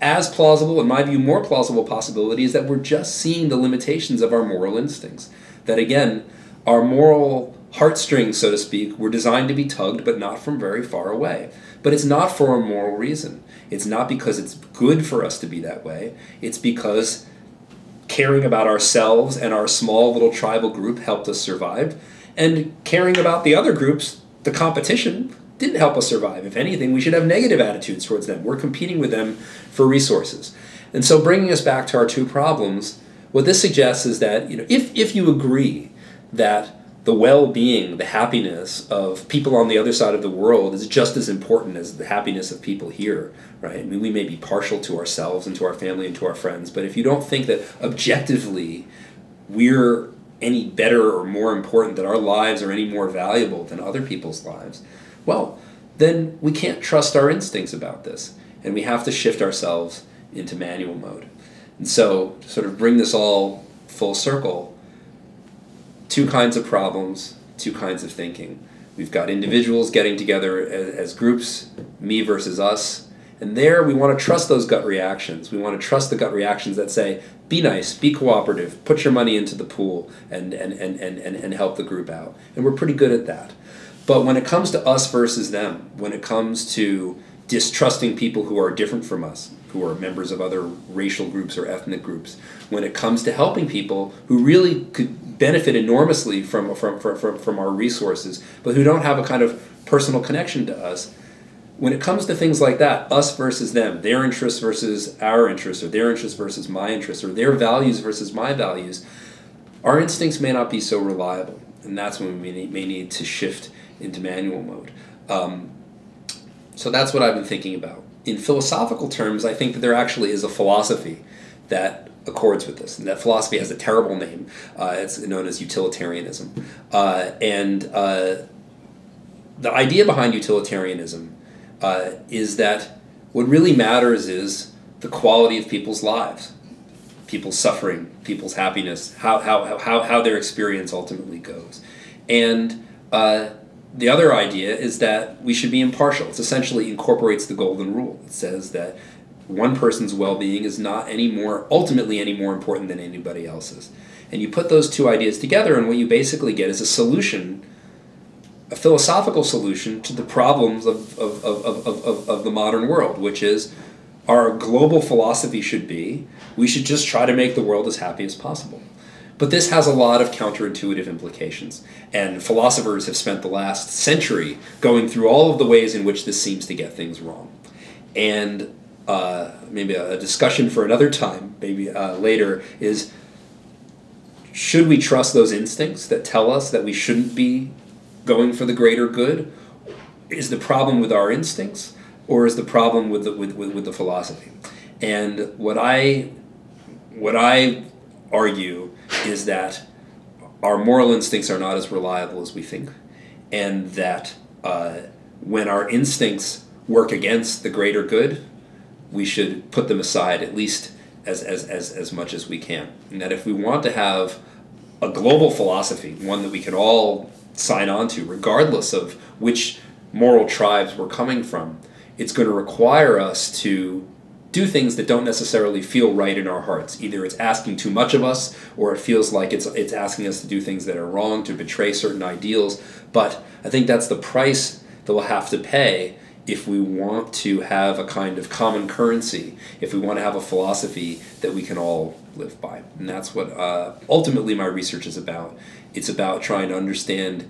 as 0.00 0.28
plausible, 0.28 0.80
in 0.80 0.88
my 0.88 1.02
view, 1.02 1.18
more 1.18 1.44
plausible 1.44 1.84
possibility 1.84 2.44
is 2.44 2.52
that 2.54 2.64
we're 2.64 2.76
just 2.76 3.16
seeing 3.16 3.48
the 3.48 3.56
limitations 3.56 4.22
of 4.22 4.32
our 4.32 4.44
moral 4.44 4.78
instincts. 4.78 5.30
That 5.66 5.78
again, 5.78 6.24
our 6.66 6.82
moral 6.82 7.54
heartstrings, 7.72 8.38
so 8.38 8.50
to 8.50 8.58
speak, 8.58 8.98
were 8.98 9.10
designed 9.10 9.48
to 9.48 9.54
be 9.54 9.66
tugged, 9.66 10.04
but 10.04 10.18
not 10.18 10.38
from 10.38 10.58
very 10.58 10.82
far 10.82 11.10
away. 11.10 11.50
But 11.82 11.92
it's 11.92 12.04
not 12.04 12.32
for 12.32 12.56
a 12.56 12.60
moral 12.60 12.96
reason. 12.96 13.44
It's 13.70 13.86
not 13.86 14.08
because 14.08 14.38
it's 14.38 14.54
good 14.54 15.06
for 15.06 15.24
us 15.24 15.38
to 15.40 15.46
be 15.46 15.60
that 15.60 15.84
way. 15.84 16.14
It's 16.40 16.58
because 16.58 17.26
caring 18.08 18.44
about 18.44 18.66
ourselves 18.66 19.36
and 19.36 19.52
our 19.52 19.68
small 19.68 20.14
little 20.14 20.32
tribal 20.32 20.70
group 20.70 21.00
helped 21.00 21.28
us 21.28 21.40
survive. 21.40 22.00
And 22.36 22.74
caring 22.84 23.18
about 23.18 23.44
the 23.44 23.54
other 23.54 23.74
groups, 23.74 24.22
the 24.44 24.50
competition, 24.50 25.34
didn't 25.58 25.76
help 25.76 25.96
us 25.96 26.08
survive. 26.08 26.46
If 26.46 26.56
anything, 26.56 26.92
we 26.92 27.00
should 27.00 27.12
have 27.12 27.26
negative 27.26 27.60
attitudes 27.60 28.06
towards 28.06 28.26
them. 28.26 28.44
We're 28.44 28.56
competing 28.56 28.98
with 28.98 29.10
them 29.10 29.36
for 29.70 29.86
resources. 29.86 30.54
And 30.92 31.04
so, 31.04 31.22
bringing 31.22 31.52
us 31.52 31.60
back 31.60 31.86
to 31.88 31.98
our 31.98 32.06
two 32.06 32.24
problems, 32.24 33.00
what 33.32 33.44
this 33.44 33.60
suggests 33.60 34.06
is 34.06 34.20
that 34.20 34.50
you 34.50 34.56
know, 34.56 34.66
if, 34.68 34.94
if 34.96 35.14
you 35.14 35.30
agree 35.30 35.90
that 36.32 36.74
the 37.04 37.14
well-being, 37.14 37.96
the 37.96 38.04
happiness 38.04 38.86
of 38.90 39.26
people 39.28 39.56
on 39.56 39.68
the 39.68 39.78
other 39.78 39.92
side 39.92 40.14
of 40.14 40.20
the 40.20 40.30
world 40.30 40.74
is 40.74 40.86
just 40.86 41.16
as 41.16 41.28
important 41.28 41.76
as 41.76 41.96
the 41.96 42.04
happiness 42.04 42.50
of 42.52 42.60
people 42.60 42.90
here, 42.90 43.32
right? 43.62 43.80
I 43.80 43.82
mean, 43.82 44.00
we 44.00 44.10
may 44.10 44.24
be 44.24 44.36
partial 44.36 44.78
to 44.82 44.98
ourselves 44.98 45.46
and 45.46 45.56
to 45.56 45.64
our 45.64 45.72
family 45.72 46.06
and 46.06 46.14
to 46.16 46.26
our 46.26 46.34
friends, 46.34 46.70
but 46.70 46.84
if 46.84 46.98
you 46.98 47.02
don't 47.02 47.24
think 47.24 47.46
that 47.46 47.62
objectively 47.80 48.86
we're 49.48 50.10
any 50.42 50.66
better 50.66 51.10
or 51.10 51.24
more 51.24 51.56
important, 51.56 51.96
that 51.96 52.04
our 52.04 52.18
lives 52.18 52.62
are 52.62 52.70
any 52.70 52.84
more 52.84 53.08
valuable 53.08 53.64
than 53.64 53.80
other 53.80 54.02
people's 54.02 54.44
lives, 54.44 54.82
well, 55.28 55.58
then 55.98 56.38
we 56.40 56.52
can't 56.52 56.82
trust 56.82 57.14
our 57.14 57.28
instincts 57.28 57.74
about 57.74 58.04
this, 58.04 58.32
and 58.64 58.72
we 58.72 58.84
have 58.84 59.04
to 59.04 59.12
shift 59.12 59.42
ourselves 59.42 60.04
into 60.32 60.56
manual 60.56 60.94
mode. 60.94 61.28
And 61.76 61.86
so, 61.86 62.30
to 62.40 62.48
sort 62.48 62.66
of 62.66 62.78
bring 62.78 62.96
this 62.96 63.12
all 63.12 63.66
full 63.88 64.14
circle, 64.14 64.74
two 66.08 66.26
kinds 66.26 66.56
of 66.56 66.64
problems, 66.64 67.34
two 67.58 67.74
kinds 67.74 68.02
of 68.02 68.10
thinking. 68.10 68.66
We've 68.96 69.10
got 69.10 69.28
individuals 69.28 69.90
getting 69.90 70.16
together 70.16 70.66
as, 70.66 70.94
as 70.94 71.14
groups, 71.14 71.68
me 72.00 72.22
versus 72.22 72.58
us. 72.58 73.08
And 73.38 73.54
there 73.54 73.82
we 73.82 73.92
want 73.92 74.18
to 74.18 74.24
trust 74.24 74.48
those 74.48 74.64
gut 74.64 74.84
reactions. 74.86 75.52
We 75.52 75.58
want 75.58 75.78
to 75.78 75.86
trust 75.86 76.08
the 76.08 76.16
gut 76.16 76.32
reactions 76.32 76.76
that 76.76 76.90
say, 76.90 77.22
be 77.50 77.60
nice, 77.60 77.92
be 77.92 78.14
cooperative, 78.14 78.82
put 78.86 79.04
your 79.04 79.12
money 79.12 79.36
into 79.36 79.54
the 79.54 79.64
pool 79.64 80.10
and, 80.30 80.54
and, 80.54 80.72
and, 80.72 80.98
and, 80.98 81.18
and, 81.18 81.36
and 81.36 81.54
help 81.54 81.76
the 81.76 81.82
group 81.82 82.08
out. 82.08 82.34
And 82.56 82.64
we're 82.64 82.72
pretty 82.72 82.94
good 82.94 83.12
at 83.12 83.26
that. 83.26 83.52
But 84.08 84.24
when 84.24 84.38
it 84.38 84.46
comes 84.46 84.70
to 84.70 84.84
us 84.86 85.12
versus 85.12 85.50
them, 85.50 85.90
when 85.98 86.14
it 86.14 86.22
comes 86.22 86.74
to 86.76 87.22
distrusting 87.46 88.16
people 88.16 88.44
who 88.44 88.58
are 88.58 88.70
different 88.70 89.04
from 89.04 89.22
us, 89.22 89.50
who 89.68 89.84
are 89.86 89.94
members 89.94 90.32
of 90.32 90.40
other 90.40 90.62
racial 90.62 91.28
groups 91.28 91.58
or 91.58 91.66
ethnic 91.66 92.02
groups, 92.02 92.38
when 92.70 92.84
it 92.84 92.94
comes 92.94 93.22
to 93.24 93.32
helping 93.32 93.68
people 93.68 94.14
who 94.28 94.42
really 94.42 94.86
could 94.86 95.38
benefit 95.38 95.76
enormously 95.76 96.42
from, 96.42 96.74
from, 96.74 96.98
from, 96.98 97.38
from 97.38 97.58
our 97.58 97.68
resources, 97.68 98.42
but 98.62 98.74
who 98.74 98.82
don't 98.82 99.02
have 99.02 99.18
a 99.18 99.22
kind 99.22 99.42
of 99.42 99.62
personal 99.84 100.22
connection 100.22 100.64
to 100.64 100.76
us, 100.76 101.12
when 101.76 101.92
it 101.92 102.00
comes 102.00 102.24
to 102.24 102.34
things 102.34 102.62
like 102.62 102.78
that, 102.78 103.12
us 103.12 103.36
versus 103.36 103.74
them, 103.74 104.00
their 104.00 104.24
interests 104.24 104.58
versus 104.58 105.20
our 105.20 105.50
interests, 105.50 105.84
or 105.84 105.88
their 105.88 106.10
interests 106.10 106.36
versus 106.36 106.66
my 106.66 106.88
interests, 106.88 107.22
or 107.22 107.28
their 107.28 107.52
values 107.52 108.00
versus 108.00 108.32
my 108.32 108.54
values, 108.54 109.04
our 109.84 110.00
instincts 110.00 110.40
may 110.40 110.50
not 110.50 110.70
be 110.70 110.80
so 110.80 110.98
reliable. 110.98 111.60
And 111.84 111.96
that's 111.96 112.18
when 112.18 112.40
we 112.40 112.66
may 112.66 112.86
need 112.86 113.10
to 113.10 113.24
shift 113.26 113.70
into 114.00 114.20
manual 114.20 114.62
mode. 114.62 114.90
Um, 115.28 115.70
so 116.74 116.90
that's 116.90 117.12
what 117.12 117.22
I've 117.22 117.34
been 117.34 117.44
thinking 117.44 117.74
about. 117.74 118.04
In 118.24 118.38
philosophical 118.38 119.08
terms, 119.08 119.44
I 119.44 119.54
think 119.54 119.74
that 119.74 119.80
there 119.80 119.94
actually 119.94 120.30
is 120.30 120.44
a 120.44 120.48
philosophy 120.48 121.24
that 121.68 122.08
accords 122.26 122.66
with 122.66 122.78
this. 122.78 122.98
And 122.98 123.08
that 123.08 123.18
philosophy 123.18 123.58
has 123.58 123.70
a 123.70 123.76
terrible 123.76 124.16
name. 124.16 124.46
Uh, 124.76 124.94
it's 124.96 125.18
known 125.18 125.46
as 125.46 125.60
utilitarianism. 125.60 126.52
Uh, 126.92 127.32
and 127.40 127.90
uh, 127.92 128.36
the 129.58 129.72
idea 129.72 130.04
behind 130.04 130.34
utilitarianism 130.34 131.34
uh, 131.80 132.10
is 132.28 132.56
that 132.56 132.98
what 133.32 133.48
really 133.48 133.74
matters 133.74 134.28
is 134.28 134.72
the 135.00 135.08
quality 135.08 135.58
of 135.58 135.68
people's 135.68 136.02
lives, 136.02 136.52
people's 137.26 137.58
suffering, 137.58 138.10
people's 138.24 138.54
happiness, 138.54 139.14
how, 139.16 139.38
how, 139.38 139.78
how, 139.78 140.02
how 140.02 140.22
their 140.22 140.36
experience 140.36 140.92
ultimately 140.92 141.38
goes. 141.38 141.82
And 142.28 142.86
uh, 143.12 143.50
the 143.98 144.08
other 144.08 144.32
idea 144.32 144.74
is 144.74 145.00
that 145.00 145.42
we 145.42 145.52
should 145.52 145.70
be 145.70 145.80
impartial. 145.80 146.28
It 146.28 146.38
essentially 146.38 146.88
incorporates 146.90 147.46
the 147.46 147.54
golden 147.54 147.94
rule. 147.94 148.20
It 148.24 148.32
says 148.32 148.70
that 148.70 148.96
one 149.48 149.74
person's 149.74 150.14
well-being 150.14 150.64
is 150.64 150.78
not 150.78 151.08
any 151.08 151.30
more 151.30 151.66
ultimately 151.70 152.20
any 152.20 152.32
more 152.32 152.54
important 152.54 152.88
than 152.88 153.00
anybody 153.00 153.44
else's. 153.44 153.90
And 154.30 154.40
you 154.40 154.48
put 154.48 154.68
those 154.68 154.88
two 154.88 155.08
ideas 155.08 155.38
together, 155.38 155.76
and 155.76 155.88
what 155.88 155.96
you 155.96 156.06
basically 156.06 156.52
get 156.52 156.70
is 156.70 156.80
a 156.80 156.86
solution 156.86 157.64
a 158.70 158.76
philosophical 158.76 159.42
solution 159.44 160.02
to 160.02 160.12
the 160.12 160.22
problems 160.22 160.84
of, 160.84 161.18
of, 161.18 161.42
of, 161.42 161.64
of, 161.64 161.86
of, 161.86 162.28
of 162.28 162.44
the 162.44 162.50
modern 162.50 162.86
world, 162.86 163.16
which 163.16 163.42
is 163.42 163.72
our 164.28 164.50
global 164.50 165.00
philosophy 165.00 165.62
should 165.62 165.88
be 165.88 166.26
we 166.54 166.68
should 166.68 166.84
just 166.84 167.08
try 167.08 167.24
to 167.24 167.32
make 167.32 167.54
the 167.54 167.62
world 167.62 167.86
as 167.86 167.96
happy 167.96 168.24
as 168.24 168.34
possible. 168.34 168.82
But 169.38 169.50
this 169.50 169.70
has 169.70 169.86
a 169.86 169.92
lot 169.92 170.20
of 170.20 170.32
counterintuitive 170.32 171.06
implications, 171.06 171.84
and 172.12 172.42
philosophers 172.42 173.06
have 173.06 173.16
spent 173.16 173.42
the 173.42 173.48
last 173.48 173.90
century 173.90 174.58
going 174.80 175.08
through 175.08 175.28
all 175.28 175.52
of 175.52 175.58
the 175.58 175.66
ways 175.66 175.94
in 175.94 176.04
which 176.04 176.24
this 176.24 176.42
seems 176.42 176.66
to 176.66 176.74
get 176.74 176.92
things 176.92 177.20
wrong. 177.20 177.52
And 178.16 178.74
uh, 179.06 179.52
maybe 179.70 179.94
a 179.94 180.18
discussion 180.18 180.68
for 180.68 180.84
another 180.84 181.08
time, 181.08 181.54
maybe 181.60 181.88
uh, 181.88 182.16
later, 182.16 182.64
is 182.80 183.12
should 184.52 184.88
we 184.88 184.98
trust 184.98 185.34
those 185.34 185.52
instincts 185.52 186.08
that 186.08 186.24
tell 186.24 186.50
us 186.50 186.72
that 186.72 186.82
we 186.82 186.92
shouldn't 186.92 187.36
be 187.36 187.70
going 188.24 188.52
for 188.52 188.64
the 188.64 188.72
greater 188.72 189.06
good? 189.06 189.52
Is 190.30 190.50
the 190.50 190.56
problem 190.56 191.00
with 191.00 191.12
our 191.12 191.30
instincts, 191.30 191.94
or 192.26 192.44
is 192.44 192.56
the 192.56 192.64
problem 192.64 193.08
with 193.08 193.22
the, 193.22 193.32
with, 193.32 193.52
with, 193.52 193.72
with 193.72 193.84
the 193.84 193.92
philosophy? 193.92 194.50
And 195.00 195.56
what 195.56 195.78
I 195.78 196.30
what 197.14 197.36
I 197.36 197.84
argue 198.32 198.87
is 199.26 199.44
that 199.46 199.82
our 200.62 200.78
moral 200.78 201.12
instincts 201.12 201.50
are 201.50 201.58
not 201.58 201.76
as 201.76 201.90
reliable 201.90 202.42
as 202.42 202.54
we 202.54 202.62
think, 202.62 202.90
and 203.52 203.90
that 203.92 204.34
uh, 204.64 204.98
when 205.40 205.68
our 205.68 205.88
instincts 205.88 206.64
work 206.86 207.12
against 207.12 207.62
the 207.62 207.70
greater 207.70 208.02
good, 208.02 208.44
we 209.12 209.24
should 209.24 209.70
put 209.70 209.88
them 209.88 210.00
aside 210.00 210.42
at 210.42 210.54
least 210.54 210.92
as, 211.24 211.42
as, 211.42 211.64
as, 211.64 211.92
as 211.92 212.12
much 212.12 212.34
as 212.34 212.48
we 212.48 212.58
can. 212.58 212.88
And 213.10 213.20
that 213.20 213.32
if 213.32 213.46
we 213.46 213.52
want 213.52 213.82
to 213.84 213.92
have 213.92 214.38
a 215.00 215.08
global 215.08 215.50
philosophy, 215.50 216.14
one 216.14 216.42
that 216.42 216.50
we 216.50 216.60
can 216.60 216.74
all 216.74 217.30
sign 217.52 217.88
on 217.88 218.08
to, 218.08 218.24
regardless 218.24 218.92
of 218.92 219.14
which 219.38 219.80
moral 220.12 220.46
tribes 220.46 220.94
we're 220.94 221.08
coming 221.08 221.42
from. 221.42 221.78
It's 222.16 222.32
going 222.32 222.48
to 222.48 222.54
require 222.54 223.18
us 223.20 223.60
to 223.60 224.08
do 224.58 224.66
things 224.66 224.96
that 224.96 225.06
don't 225.06 225.24
necessarily 225.24 225.80
feel 225.80 226.12
right 226.12 226.36
in 226.36 226.48
our 226.48 226.62
hearts. 226.62 227.00
Either 227.00 227.24
it's 227.24 227.36
asking 227.36 227.76
too 227.76 227.90
much 227.90 228.12
of 228.12 228.24
us, 228.24 228.58
or 228.76 228.92
it 228.92 228.98
feels 228.98 229.32
like 229.32 229.52
it's 229.52 229.66
it's 229.66 229.92
asking 229.92 230.26
us 230.26 230.40
to 230.40 230.48
do 230.48 230.60
things 230.60 230.84
that 230.86 230.96
are 230.96 231.06
wrong, 231.06 231.44
to 231.44 231.52
betray 231.52 231.92
certain 231.92 232.24
ideals. 232.24 232.82
But 233.12 233.40
I 233.64 233.70
think 233.70 233.86
that's 233.86 234.08
the 234.08 234.16
price 234.16 234.82
that 235.04 235.14
we'll 235.14 235.22
have 235.22 235.48
to 235.50 235.58
pay 235.58 236.16
if 236.46 236.66
we 236.66 236.80
want 236.80 237.32
to 237.34 237.60
have 237.60 238.00
a 238.00 238.04
kind 238.04 238.36
of 238.36 238.48
common 238.48 238.88
currency, 238.88 239.56
if 239.80 239.92
we 239.94 240.00
want 240.00 240.18
to 240.18 240.24
have 240.24 240.34
a 240.34 240.40
philosophy 240.40 241.22
that 241.40 241.54
we 241.54 241.62
can 241.62 241.78
all 241.78 242.18
live 242.34 242.60
by. 242.60 242.82
And 242.98 243.08
that's 243.08 243.34
what 243.34 243.52
uh, 243.52 243.92
ultimately 244.08 244.54
my 244.54 244.64
research 244.64 245.06
is 245.06 245.16
about. 245.16 245.56
It's 245.94 246.08
about 246.08 246.42
trying 246.42 246.68
to 246.70 246.76
understand 246.76 247.48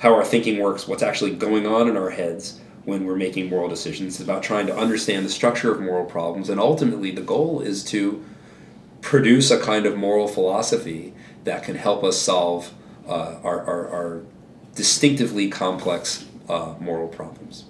how 0.00 0.14
our 0.14 0.24
thinking 0.24 0.58
works, 0.58 0.86
what's 0.86 1.02
actually 1.02 1.34
going 1.34 1.66
on 1.66 1.88
in 1.88 1.96
our 1.96 2.10
heads 2.10 2.60
when 2.84 3.06
we're 3.06 3.16
making 3.16 3.48
moral 3.48 3.68
decisions. 3.68 4.14
It's 4.14 4.24
about 4.24 4.42
trying 4.42 4.66
to 4.66 4.76
understand 4.76 5.24
the 5.24 5.30
structure 5.30 5.72
of 5.72 5.80
moral 5.80 6.04
problems, 6.04 6.48
and 6.48 6.60
ultimately 6.60 7.10
the 7.10 7.22
goal 7.22 7.60
is 7.60 7.84
to 7.84 8.24
produce 9.00 9.50
a 9.50 9.60
kind 9.60 9.84
of 9.84 9.96
moral 9.96 10.28
philosophy 10.28 11.12
that 11.44 11.62
can 11.62 11.74
help 11.74 12.04
us 12.04 12.18
solve 12.18 12.72
uh, 13.06 13.38
our, 13.42 13.60
our, 13.64 13.88
our, 13.88 14.22
distinctively 14.74 15.50
complex 15.50 16.24
uh, 16.48 16.74
moral 16.80 17.08
problems. 17.08 17.64